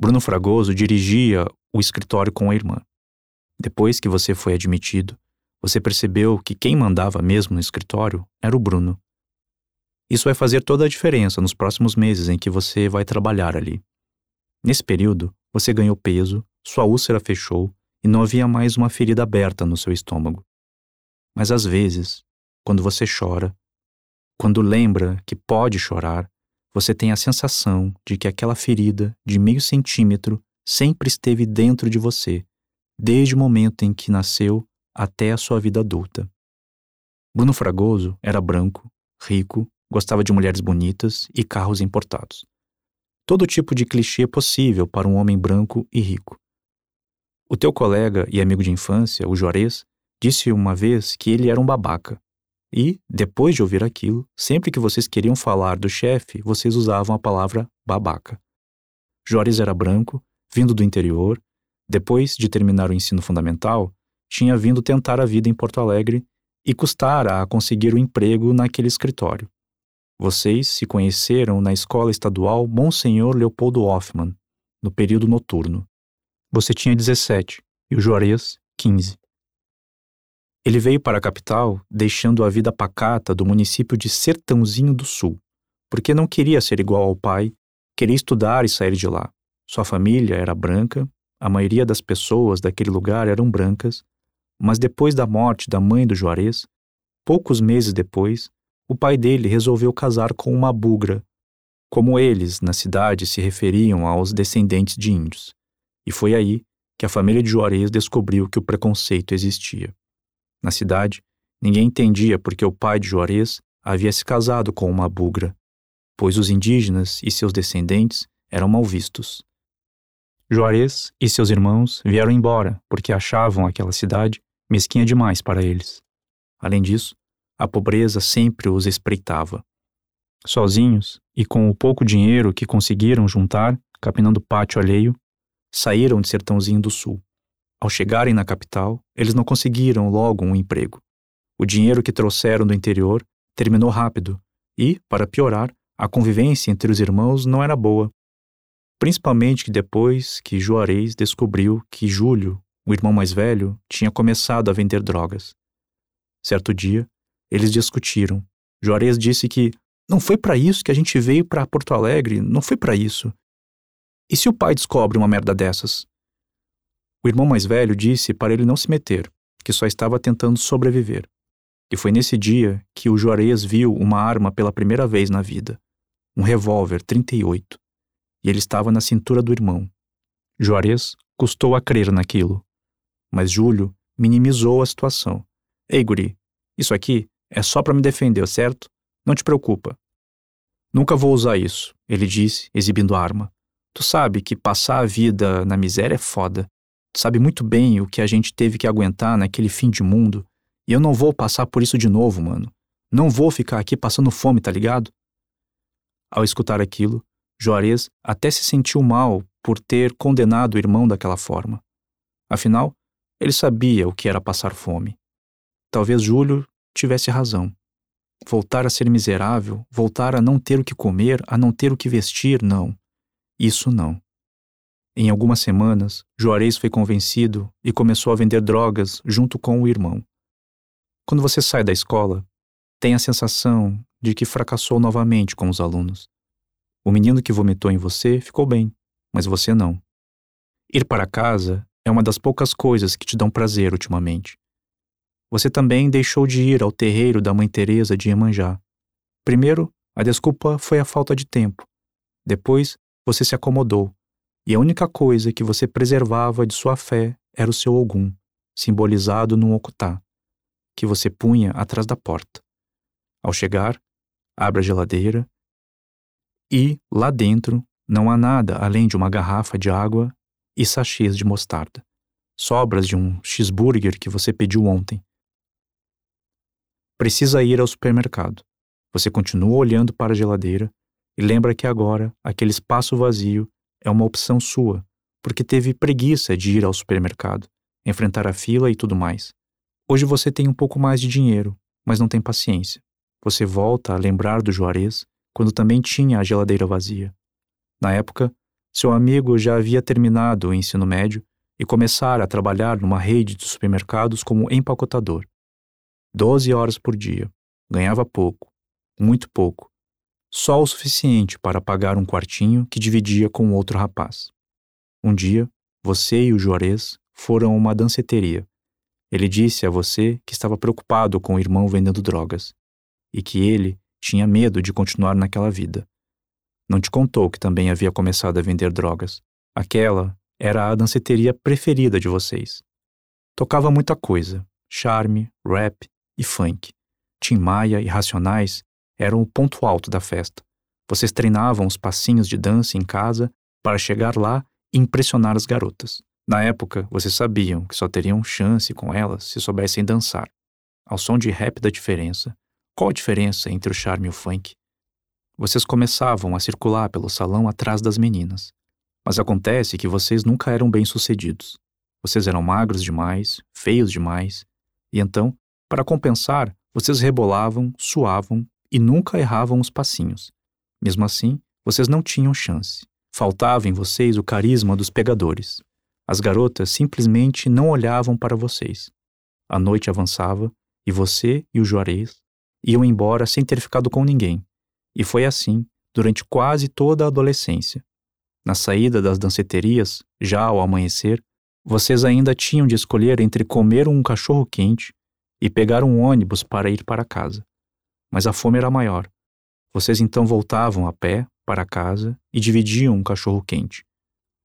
Bruno 0.00 0.20
Fragoso 0.20 0.74
dirigia 0.74 1.46
o 1.72 1.78
escritório 1.78 2.32
com 2.32 2.50
a 2.50 2.54
irmã. 2.54 2.80
Depois 3.60 4.00
que 4.00 4.08
você 4.08 4.34
foi 4.34 4.54
admitido, 4.54 5.16
você 5.62 5.80
percebeu 5.80 6.38
que 6.38 6.54
quem 6.54 6.74
mandava 6.76 7.20
mesmo 7.20 7.54
no 7.54 7.60
escritório 7.60 8.26
era 8.42 8.56
o 8.56 8.60
Bruno. 8.60 8.98
Isso 10.10 10.24
vai 10.24 10.34
fazer 10.34 10.62
toda 10.62 10.86
a 10.86 10.88
diferença 10.88 11.40
nos 11.40 11.52
próximos 11.52 11.94
meses 11.94 12.28
em 12.28 12.38
que 12.38 12.48
você 12.48 12.88
vai 12.88 13.04
trabalhar 13.04 13.56
ali. 13.56 13.82
Nesse 14.64 14.82
período, 14.82 15.34
você 15.52 15.72
ganhou 15.72 15.96
peso, 15.96 16.44
sua 16.66 16.84
úlcera 16.84 17.20
fechou 17.20 17.72
e 18.04 18.08
não 18.08 18.22
havia 18.22 18.46
mais 18.46 18.76
uma 18.76 18.88
ferida 18.88 19.22
aberta 19.22 19.66
no 19.66 19.76
seu 19.76 19.92
estômago. 19.92 20.44
Mas 21.36 21.50
às 21.50 21.64
vezes, 21.64 22.22
quando 22.64 22.82
você 22.82 23.04
chora, 23.06 23.56
quando 24.38 24.62
lembra 24.62 25.22
que 25.26 25.34
pode 25.34 25.78
chorar, 25.78 26.30
você 26.72 26.94
tem 26.94 27.10
a 27.10 27.16
sensação 27.16 27.92
de 28.06 28.16
que 28.16 28.28
aquela 28.28 28.54
ferida 28.54 29.16
de 29.26 29.38
meio 29.38 29.60
centímetro 29.60 30.42
sempre 30.66 31.08
esteve 31.08 31.46
dentro 31.46 31.88
de 31.88 31.98
você, 31.98 32.44
desde 33.00 33.34
o 33.34 33.38
momento 33.38 33.84
em 33.84 33.92
que 33.92 34.10
nasceu 34.10 34.66
até 34.94 35.32
a 35.32 35.36
sua 35.36 35.58
vida 35.58 35.80
adulta. 35.80 36.30
Bruno 37.34 37.52
Fragoso 37.52 38.18
era 38.22 38.40
branco, 38.40 38.90
rico, 39.22 39.66
gostava 39.90 40.22
de 40.22 40.32
mulheres 40.32 40.60
bonitas 40.60 41.28
e 41.34 41.42
carros 41.42 41.80
importados. 41.80 42.44
Todo 43.26 43.46
tipo 43.46 43.74
de 43.74 43.84
clichê 43.84 44.26
possível 44.26 44.86
para 44.86 45.08
um 45.08 45.16
homem 45.16 45.38
branco 45.38 45.86
e 45.92 46.00
rico. 46.00 46.38
O 47.50 47.56
teu 47.56 47.72
colega 47.72 48.28
e 48.30 48.42
amigo 48.42 48.62
de 48.62 48.70
infância, 48.70 49.26
o 49.26 49.34
Juarez, 49.34 49.86
disse 50.22 50.52
uma 50.52 50.74
vez 50.74 51.16
que 51.16 51.30
ele 51.30 51.48
era 51.48 51.58
um 51.58 51.64
babaca. 51.64 52.20
E, 52.70 53.00
depois 53.08 53.54
de 53.54 53.62
ouvir 53.62 53.82
aquilo, 53.82 54.28
sempre 54.36 54.70
que 54.70 54.78
vocês 54.78 55.08
queriam 55.08 55.34
falar 55.34 55.78
do 55.78 55.88
chefe, 55.88 56.42
vocês 56.42 56.76
usavam 56.76 57.16
a 57.16 57.18
palavra 57.18 57.66
babaca. 57.86 58.38
Juarez 59.26 59.60
era 59.60 59.72
branco, 59.72 60.22
vindo 60.54 60.74
do 60.74 60.84
interior, 60.84 61.40
depois 61.88 62.36
de 62.36 62.50
terminar 62.50 62.90
o 62.90 62.92
ensino 62.92 63.22
fundamental, 63.22 63.94
tinha 64.30 64.54
vindo 64.54 64.82
tentar 64.82 65.18
a 65.18 65.24
vida 65.24 65.48
em 65.48 65.54
Porto 65.54 65.80
Alegre 65.80 66.22
e 66.66 66.74
custara 66.74 67.40
a 67.40 67.46
conseguir 67.46 67.94
o 67.94 67.96
um 67.96 67.98
emprego 67.98 68.52
naquele 68.52 68.88
escritório. 68.88 69.48
Vocês 70.20 70.68
se 70.68 70.84
conheceram 70.84 71.62
na 71.62 71.72
escola 71.72 72.10
estadual 72.10 72.66
Monsenhor 72.66 73.34
Leopoldo 73.34 73.84
Hoffman, 73.84 74.36
no 74.82 74.90
período 74.90 75.26
noturno. 75.26 75.87
Você 76.50 76.72
tinha 76.72 76.96
17 76.96 77.62
e 77.90 77.96
o 77.96 78.00
Juarez, 78.00 78.58
15. 78.78 79.18
Ele 80.64 80.78
veio 80.78 80.98
para 80.98 81.18
a 81.18 81.20
capital 81.20 81.78
deixando 81.90 82.42
a 82.42 82.48
vida 82.48 82.72
pacata 82.72 83.34
do 83.34 83.44
município 83.44 83.98
de 83.98 84.08
Sertãozinho 84.08 84.94
do 84.94 85.04
Sul, 85.04 85.38
porque 85.90 86.14
não 86.14 86.26
queria 86.26 86.62
ser 86.62 86.80
igual 86.80 87.02
ao 87.02 87.14
pai, 87.14 87.52
queria 87.94 88.16
estudar 88.16 88.64
e 88.64 88.68
sair 88.68 88.92
de 88.92 89.06
lá. 89.06 89.30
Sua 89.68 89.84
família 89.84 90.36
era 90.36 90.54
branca, 90.54 91.06
a 91.38 91.50
maioria 91.50 91.84
das 91.84 92.00
pessoas 92.00 92.62
daquele 92.62 92.88
lugar 92.88 93.28
eram 93.28 93.50
brancas, 93.50 94.02
mas 94.58 94.78
depois 94.78 95.14
da 95.14 95.26
morte 95.26 95.68
da 95.68 95.78
mãe 95.78 96.06
do 96.06 96.14
Juarez, 96.14 96.66
poucos 97.26 97.60
meses 97.60 97.92
depois, 97.92 98.48
o 98.88 98.96
pai 98.96 99.18
dele 99.18 99.48
resolveu 99.48 99.92
casar 99.92 100.32
com 100.32 100.50
uma 100.54 100.72
bugra, 100.72 101.22
como 101.90 102.18
eles 102.18 102.62
na 102.62 102.72
cidade 102.72 103.26
se 103.26 103.42
referiam 103.42 104.06
aos 104.06 104.32
descendentes 104.32 104.96
de 104.96 105.12
índios. 105.12 105.57
E 106.08 106.10
foi 106.10 106.34
aí 106.34 106.62
que 106.98 107.04
a 107.04 107.08
família 107.08 107.42
de 107.42 107.50
Juarez 107.50 107.90
descobriu 107.90 108.48
que 108.48 108.58
o 108.58 108.62
preconceito 108.62 109.34
existia. 109.34 109.94
Na 110.62 110.70
cidade, 110.70 111.22
ninguém 111.60 111.86
entendia 111.86 112.38
porque 112.38 112.64
o 112.64 112.72
pai 112.72 112.98
de 112.98 113.06
Juarez 113.06 113.60
havia 113.84 114.10
se 114.10 114.24
casado 114.24 114.72
com 114.72 114.90
uma 114.90 115.06
bugra, 115.06 115.54
pois 116.16 116.38
os 116.38 116.48
indígenas 116.48 117.20
e 117.22 117.30
seus 117.30 117.52
descendentes 117.52 118.26
eram 118.50 118.68
mal 118.68 118.82
vistos. 118.82 119.42
Juarez 120.50 121.12
e 121.20 121.28
seus 121.28 121.50
irmãos 121.50 122.00
vieram 122.06 122.30
embora 122.30 122.80
porque 122.88 123.12
achavam 123.12 123.66
aquela 123.66 123.92
cidade 123.92 124.40
mesquinha 124.70 125.04
demais 125.04 125.42
para 125.42 125.62
eles. 125.62 126.00
Além 126.58 126.80
disso, 126.80 127.14
a 127.58 127.68
pobreza 127.68 128.18
sempre 128.18 128.70
os 128.70 128.86
espreitava. 128.86 129.62
Sozinhos 130.46 131.20
e 131.36 131.44
com 131.44 131.68
o 131.68 131.74
pouco 131.74 132.02
dinheiro 132.02 132.54
que 132.54 132.64
conseguiram 132.64 133.28
juntar, 133.28 133.78
capinando 134.00 134.40
pátio 134.40 134.80
alheio, 134.80 135.14
saíram 135.72 136.20
de 136.20 136.28
Sertãozinho 136.28 136.80
do 136.80 136.90
Sul. 136.90 137.22
Ao 137.80 137.88
chegarem 137.88 138.34
na 138.34 138.44
capital, 138.44 139.00
eles 139.16 139.34
não 139.34 139.44
conseguiram 139.44 140.08
logo 140.10 140.44
um 140.44 140.54
emprego. 140.56 141.00
O 141.58 141.64
dinheiro 141.64 142.02
que 142.02 142.12
trouxeram 142.12 142.66
do 142.66 142.74
interior 142.74 143.24
terminou 143.56 143.90
rápido 143.90 144.40
e, 144.78 145.00
para 145.08 145.26
piorar, 145.26 145.72
a 145.96 146.08
convivência 146.08 146.70
entre 146.70 146.90
os 146.90 147.00
irmãos 147.00 147.44
não 147.44 147.62
era 147.62 147.74
boa. 147.74 148.10
Principalmente 149.00 149.70
depois 149.70 150.40
que 150.40 150.58
Juarez 150.58 151.14
descobriu 151.14 151.82
que 151.90 152.08
Júlio, 152.08 152.60
o 152.86 152.92
irmão 152.92 153.12
mais 153.12 153.32
velho, 153.32 153.78
tinha 153.88 154.10
começado 154.10 154.70
a 154.70 154.72
vender 154.72 155.02
drogas. 155.02 155.54
Certo 156.44 156.72
dia, 156.72 157.06
Eles 157.50 157.72
discutiram. 157.72 158.44
Juarez 158.82 159.18
disse 159.18 159.48
que 159.48 159.70
não 160.08 160.20
foi 160.20 160.36
para 160.36 160.56
isso 160.56 160.84
que 160.84 160.90
a 160.90 160.94
gente 160.94 161.18
veio 161.18 161.44
para 161.44 161.66
Porto 161.66 161.94
Alegre, 161.94 162.40
não 162.40 162.60
foi 162.60 162.76
para 162.76 162.94
isso. 162.94 163.32
E 164.30 164.36
se 164.36 164.48
o 164.48 164.52
pai 164.52 164.74
descobre 164.74 165.16
uma 165.16 165.26
merda 165.26 165.54
dessas? 165.54 166.06
O 167.24 167.28
irmão 167.28 167.46
mais 167.46 167.64
velho 167.64 167.96
disse 167.96 168.34
para 168.34 168.52
ele 168.52 168.64
não 168.64 168.76
se 168.76 168.90
meter, 168.90 169.32
que 169.64 169.72
só 169.72 169.86
estava 169.86 170.20
tentando 170.20 170.58
sobreviver. 170.58 171.28
E 171.90 171.96
foi 171.96 172.12
nesse 172.12 172.36
dia 172.36 172.84
que 172.94 173.08
o 173.08 173.16
Juarez 173.16 173.64
viu 173.64 173.94
uma 173.94 174.20
arma 174.20 174.52
pela 174.52 174.72
primeira 174.72 175.06
vez 175.06 175.30
na 175.30 175.40
vida. 175.40 175.80
Um 176.36 176.42
revólver 176.42 177.02
38. 177.02 177.78
E 178.44 178.50
ele 178.50 178.58
estava 178.58 178.92
na 178.92 179.00
cintura 179.00 179.42
do 179.42 179.52
irmão. 179.52 179.90
Juarez 180.60 181.16
custou 181.36 181.74
a 181.74 181.80
crer 181.80 182.12
naquilo. 182.12 182.64
Mas 183.32 183.50
Júlio 183.50 183.96
minimizou 184.18 184.82
a 184.82 184.86
situação. 184.86 185.44
Ei, 185.88 186.04
guri, 186.04 186.36
isso 186.76 186.92
aqui 186.92 187.28
é 187.50 187.62
só 187.62 187.82
para 187.82 187.94
me 187.94 188.02
defender, 188.02 188.46
certo? 188.46 188.90
Não 189.24 189.34
te 189.34 189.42
preocupa. 189.42 189.98
Nunca 190.92 191.16
vou 191.16 191.32
usar 191.32 191.56
isso, 191.56 191.94
ele 192.08 192.26
disse, 192.26 192.70
exibindo 192.74 193.14
a 193.14 193.20
arma. 193.20 193.52
Tu 193.98 194.04
sabe 194.04 194.40
que 194.40 194.54
passar 194.54 195.00
a 195.00 195.06
vida 195.06 195.64
na 195.64 195.76
miséria 195.76 196.14
é 196.14 196.18
foda. 196.18 196.70
Tu 197.12 197.18
sabe 197.18 197.40
muito 197.40 197.64
bem 197.64 198.00
o 198.00 198.06
que 198.06 198.20
a 198.20 198.28
gente 198.28 198.54
teve 198.54 198.78
que 198.78 198.86
aguentar 198.86 199.36
naquele 199.36 199.68
fim 199.68 199.90
de 199.90 200.04
mundo. 200.04 200.46
E 200.86 200.92
eu 200.92 201.00
não 201.00 201.12
vou 201.12 201.34
passar 201.34 201.66
por 201.66 201.82
isso 201.82 201.98
de 201.98 202.08
novo, 202.08 202.40
mano. 202.40 202.72
Não 203.10 203.28
vou 203.28 203.50
ficar 203.50 203.80
aqui 203.80 203.96
passando 203.96 204.30
fome, 204.30 204.60
tá 204.60 204.70
ligado? 204.70 205.10
Ao 206.30 206.44
escutar 206.44 206.80
aquilo, 206.80 207.24
Juarez 207.60 208.08
até 208.22 208.52
se 208.52 208.62
sentiu 208.62 209.02
mal 209.02 209.42
por 209.64 209.80
ter 209.80 210.14
condenado 210.14 210.76
o 210.76 210.78
irmão 210.78 211.08
daquela 211.08 211.36
forma. 211.36 211.82
Afinal, 212.48 212.94
ele 213.40 213.52
sabia 213.52 214.06
o 214.06 214.12
que 214.12 214.28
era 214.28 214.40
passar 214.40 214.74
fome. 214.74 215.16
Talvez 215.90 216.22
Júlio 216.22 216.64
tivesse 216.96 217.32
razão. 217.32 217.74
Voltar 218.48 218.86
a 218.86 218.90
ser 218.90 219.10
miserável, 219.10 219.84
voltar 219.90 220.36
a 220.36 220.40
não 220.40 220.56
ter 220.56 220.78
o 220.78 220.84
que 220.84 220.94
comer, 220.94 221.42
a 221.48 221.58
não 221.58 221.72
ter 221.72 221.92
o 221.92 221.96
que 221.96 222.08
vestir, 222.08 222.62
não. 222.62 222.96
Isso 223.58 223.90
não. 223.90 224.20
Em 225.16 225.30
algumas 225.30 225.58
semanas, 225.58 226.24
Juarez 226.38 226.76
foi 226.76 226.88
convencido 226.88 227.68
e 227.82 227.92
começou 227.92 228.32
a 228.32 228.36
vender 228.36 228.60
drogas 228.60 229.20
junto 229.24 229.58
com 229.58 229.82
o 229.82 229.88
irmão. 229.88 230.24
Quando 231.26 231.42
você 231.42 231.60
sai 231.60 231.82
da 231.82 231.92
escola, 231.92 232.46
tem 233.00 233.14
a 233.14 233.18
sensação 233.18 234.00
de 234.22 234.32
que 234.32 234.44
fracassou 234.44 235.00
novamente 235.00 235.56
com 235.56 235.68
os 235.68 235.80
alunos. 235.80 236.28
O 237.04 237.10
menino 237.10 237.42
que 237.42 237.52
vomitou 237.52 237.90
em 237.90 237.96
você 237.96 238.40
ficou 238.40 238.64
bem, 238.64 238.92
mas 239.34 239.44
você 239.44 239.74
não. 239.74 240.00
Ir 240.92 241.04
para 241.04 241.26
casa 241.26 241.84
é 242.04 242.10
uma 242.10 242.22
das 242.22 242.38
poucas 242.38 242.72
coisas 242.72 243.16
que 243.16 243.26
te 243.26 243.36
dão 243.36 243.50
prazer 243.50 243.92
ultimamente. 243.92 244.56
Você 245.50 245.68
também 245.68 246.08
deixou 246.08 246.46
de 246.46 246.62
ir 246.62 246.82
ao 246.82 246.92
terreiro 246.92 247.40
da 247.40 247.52
Mãe 247.52 247.68
Teresa 247.68 248.16
de 248.16 248.28
Iemanjá. 248.28 248.80
Primeiro, 249.44 249.92
a 250.14 250.22
desculpa 250.22 250.78
foi 250.78 250.98
a 250.98 251.04
falta 251.04 251.34
de 251.34 251.46
tempo. 251.46 251.84
Depois, 252.46 252.96
você 253.28 253.44
se 253.44 253.54
acomodou, 253.54 254.10
e 254.66 254.74
a 254.74 254.78
única 254.78 255.06
coisa 255.06 255.52
que 255.52 255.62
você 255.62 255.86
preservava 255.86 256.66
de 256.66 256.74
sua 256.74 256.96
fé 256.96 257.36
era 257.54 257.68
o 257.70 257.74
seu 257.74 257.94
ogum, 257.94 258.34
simbolizado 258.74 259.54
num 259.54 259.74
okutá, 259.74 260.18
que 260.96 261.04
você 261.04 261.28
punha 261.28 261.72
atrás 261.72 262.06
da 262.06 262.16
porta. 262.16 262.62
Ao 263.44 263.52
chegar, 263.52 264.00
abre 264.56 264.80
a 264.80 264.82
geladeira 264.82 265.46
e, 266.72 266.98
lá 267.12 267.30
dentro, 267.30 267.86
não 268.08 268.30
há 268.30 268.36
nada 268.38 268.78
além 268.78 269.06
de 269.06 269.14
uma 269.14 269.28
garrafa 269.28 269.78
de 269.78 269.90
água 269.90 270.34
e 270.74 270.86
sachês 270.86 271.36
de 271.36 271.44
mostarda, 271.44 272.02
sobras 272.58 273.06
de 273.06 273.14
um 273.14 273.38
cheeseburger 273.44 274.18
que 274.18 274.30
você 274.30 274.54
pediu 274.54 274.86
ontem 274.86 275.22
Precisa 277.18 277.62
ir 277.62 277.78
ao 277.78 277.86
supermercado. 277.86 278.62
Você 279.12 279.30
continua 279.30 279.76
olhando 279.76 280.14
para 280.14 280.32
a 280.32 280.36
geladeira 280.36 280.88
e 281.38 281.40
lembra 281.40 281.72
que 281.72 281.86
agora 281.86 282.34
aquele 282.42 282.72
espaço 282.72 283.16
vazio 283.16 283.70
é 284.02 284.10
uma 284.10 284.24
opção 284.24 284.58
sua, 284.58 285.06
porque 285.40 285.62
teve 285.62 285.94
preguiça 285.94 286.56
de 286.56 286.76
ir 286.76 286.84
ao 286.84 286.92
supermercado, 286.92 287.68
enfrentar 288.04 288.44
a 288.48 288.52
fila 288.52 288.90
e 288.90 288.96
tudo 288.96 289.14
mais. 289.14 289.54
Hoje 290.10 290.24
você 290.24 290.50
tem 290.50 290.66
um 290.66 290.74
pouco 290.74 290.98
mais 290.98 291.20
de 291.20 291.28
dinheiro, 291.28 291.78
mas 292.04 292.18
não 292.18 292.26
tem 292.26 292.40
paciência. 292.40 293.00
Você 293.44 293.64
volta 293.64 294.14
a 294.14 294.18
lembrar 294.18 294.60
do 294.60 294.72
Juarez 294.72 295.24
quando 295.54 295.70
também 295.70 296.00
tinha 296.00 296.40
a 296.40 296.44
geladeira 296.44 296.84
vazia. 296.84 297.32
Na 298.02 298.12
época, 298.12 298.52
seu 298.92 299.12
amigo 299.12 299.56
já 299.56 299.76
havia 299.76 300.02
terminado 300.02 300.70
o 300.70 300.74
ensino 300.74 301.06
médio 301.06 301.44
e 301.78 301.84
começara 301.84 302.42
a 302.42 302.48
trabalhar 302.48 303.00
numa 303.00 303.18
rede 303.18 303.54
de 303.54 303.64
supermercados 303.64 304.42
como 304.42 304.72
empacotador. 304.72 305.46
12 306.34 306.74
horas 306.74 306.98
por 306.98 307.16
dia. 307.16 307.48
Ganhava 307.88 308.26
pouco, 308.26 308.72
muito 309.20 309.48
pouco. 309.50 309.88
Só 310.50 310.82
o 310.82 310.86
suficiente 310.86 311.58
para 311.58 311.80
pagar 311.80 312.16
um 312.16 312.24
quartinho 312.24 312.86
que 312.90 312.98
dividia 312.98 313.50
com 313.50 313.72
outro 313.72 313.98
rapaz. 313.98 314.50
Um 315.22 315.34
dia, 315.34 315.68
você 316.02 316.44
e 316.44 316.52
o 316.52 316.58
Juarez 316.58 317.18
foram 317.34 317.72
a 317.72 317.76
uma 317.76 317.94
danceteria. 317.94 318.66
Ele 319.30 319.48
disse 319.48 319.84
a 319.84 319.90
você 319.90 320.40
que 320.46 320.54
estava 320.54 320.78
preocupado 320.78 321.38
com 321.38 321.54
o 321.54 321.60
irmão 321.60 321.86
vendendo 321.86 322.22
drogas 322.22 322.72
e 323.32 323.42
que 323.42 323.68
ele 323.68 323.98
tinha 324.20 324.46
medo 324.46 324.80
de 324.80 324.92
continuar 324.92 325.34
naquela 325.34 325.70
vida. 325.70 326.08
Não 326.88 327.00
te 327.00 327.10
contou 327.10 327.50
que 327.50 327.60
também 327.60 327.90
havia 327.90 328.10
começado 328.10 328.58
a 328.58 328.62
vender 328.62 328.90
drogas. 328.90 329.42
Aquela 329.74 330.34
era 330.58 330.88
a 330.88 330.94
danceteria 330.94 331.52
preferida 331.52 332.18
de 332.18 332.26
vocês. 332.26 332.82
Tocava 333.54 333.90
muita 333.90 334.16
coisa: 334.16 334.66
charme, 334.90 335.50
rap, 335.66 336.08
e 336.38 336.42
funk. 336.42 336.92
Tim 337.40 337.56
Maia 337.56 338.00
e 338.00 338.06
Racionais 338.06 338.82
eram 339.18 339.40
o 339.40 339.46
ponto 339.46 339.84
alto 339.84 340.10
da 340.10 340.20
festa. 340.20 340.62
Vocês 341.08 341.32
treinavam 341.32 341.86
os 341.86 341.96
passinhos 341.96 342.48
de 342.48 342.56
dança 342.56 342.96
em 342.96 343.02
casa 343.02 343.50
para 343.82 343.98
chegar 343.98 344.36
lá 344.36 344.64
e 344.92 344.98
impressionar 344.98 345.56
as 345.56 345.66
garotas. 345.66 346.22
Na 346.46 346.62
época, 346.62 347.06
vocês 347.10 347.34
sabiam 347.34 347.84
que 347.84 347.94
só 347.94 348.08
teriam 348.08 348.42
chance 348.44 348.92
com 348.94 349.12
elas 349.12 349.44
se 349.44 349.60
soubessem 349.60 350.04
dançar. 350.04 350.48
Ao 351.06 351.18
som 351.18 351.38
de 351.38 351.50
rap 351.50 351.80
da 351.80 351.90
diferença, 351.90 352.56
qual 352.96 353.10
a 353.10 353.12
diferença 353.12 353.70
entre 353.70 353.90
o 353.90 353.94
charme 353.94 354.26
e 354.26 354.30
o 354.30 354.32
funk? 354.32 354.74
Vocês 355.56 355.84
começavam 355.84 356.54
a 356.54 356.60
circular 356.60 357.08
pelo 357.10 357.28
salão 357.28 357.68
atrás 357.68 358.00
das 358.00 358.16
meninas. 358.16 358.72
Mas 359.26 359.38
acontece 359.38 359.98
que 359.98 360.08
vocês 360.08 360.44
nunca 360.44 360.70
eram 360.70 360.90
bem-sucedidos. 360.90 361.78
Vocês 362.22 362.46
eram 362.46 362.62
magros 362.62 363.02
demais, 363.02 363.60
feios 363.74 364.10
demais, 364.10 364.64
e 365.12 365.20
então 365.20 365.56
para 365.88 366.04
compensar, 366.04 366.76
vocês 366.94 367.20
rebolavam, 367.20 367.94
suavam 367.96 368.66
e 368.92 368.98
nunca 368.98 369.38
erravam 369.38 369.80
os 369.80 369.90
passinhos. 369.90 370.50
Mesmo 371.02 371.24
assim, 371.24 371.60
vocês 371.84 372.08
não 372.08 372.22
tinham 372.22 372.52
chance. 372.52 373.06
Faltava 373.34 373.88
em 373.88 373.92
vocês 373.92 374.36
o 374.36 374.42
carisma 374.42 374.96
dos 374.96 375.10
pegadores. 375.10 375.80
As 376.26 376.40
garotas 376.40 376.90
simplesmente 376.90 377.68
não 377.68 377.88
olhavam 377.88 378.36
para 378.36 378.56
vocês. 378.56 379.10
A 379.70 379.78
noite 379.78 380.10
avançava 380.10 380.72
e 381.06 381.12
você 381.12 381.64
e 381.72 381.80
o 381.80 381.84
Juarez 381.84 382.36
iam 382.84 383.04
embora 383.04 383.46
sem 383.46 383.64
ter 383.64 383.80
ficado 383.80 384.10
com 384.10 384.24
ninguém. 384.24 384.64
E 385.16 385.24
foi 385.24 385.44
assim 385.44 385.86
durante 386.14 386.44
quase 386.44 386.88
toda 386.88 387.24
a 387.24 387.28
adolescência. 387.28 388.04
Na 388.66 388.74
saída 388.74 389.22
das 389.22 389.38
danceterias, 389.38 390.22
já 390.40 390.62
ao 390.62 390.80
amanhecer, 390.80 391.42
vocês 391.84 392.24
ainda 392.24 392.54
tinham 392.54 392.86
de 392.86 392.94
escolher 392.94 393.40
entre 393.40 393.64
comer 393.64 394.08
um 394.08 394.22
cachorro 394.22 394.66
quente 394.66 395.12
e 395.60 395.70
pegar 395.70 396.04
um 396.04 396.20
ônibus 396.20 396.62
para 396.62 396.90
ir 396.90 397.04
para 397.04 397.24
casa. 397.24 397.64
Mas 398.32 398.46
a 398.46 398.52
fome 398.52 398.78
era 398.78 398.90
maior. 398.90 399.28
Vocês 399.94 400.20
então 400.20 400.46
voltavam 400.46 401.06
a 401.06 401.12
pé 401.12 401.46
para 401.66 401.84
casa 401.84 402.38
e 402.52 402.60
dividiam 402.60 403.14
um 403.14 403.22
cachorro 403.22 403.62
quente. 403.62 404.04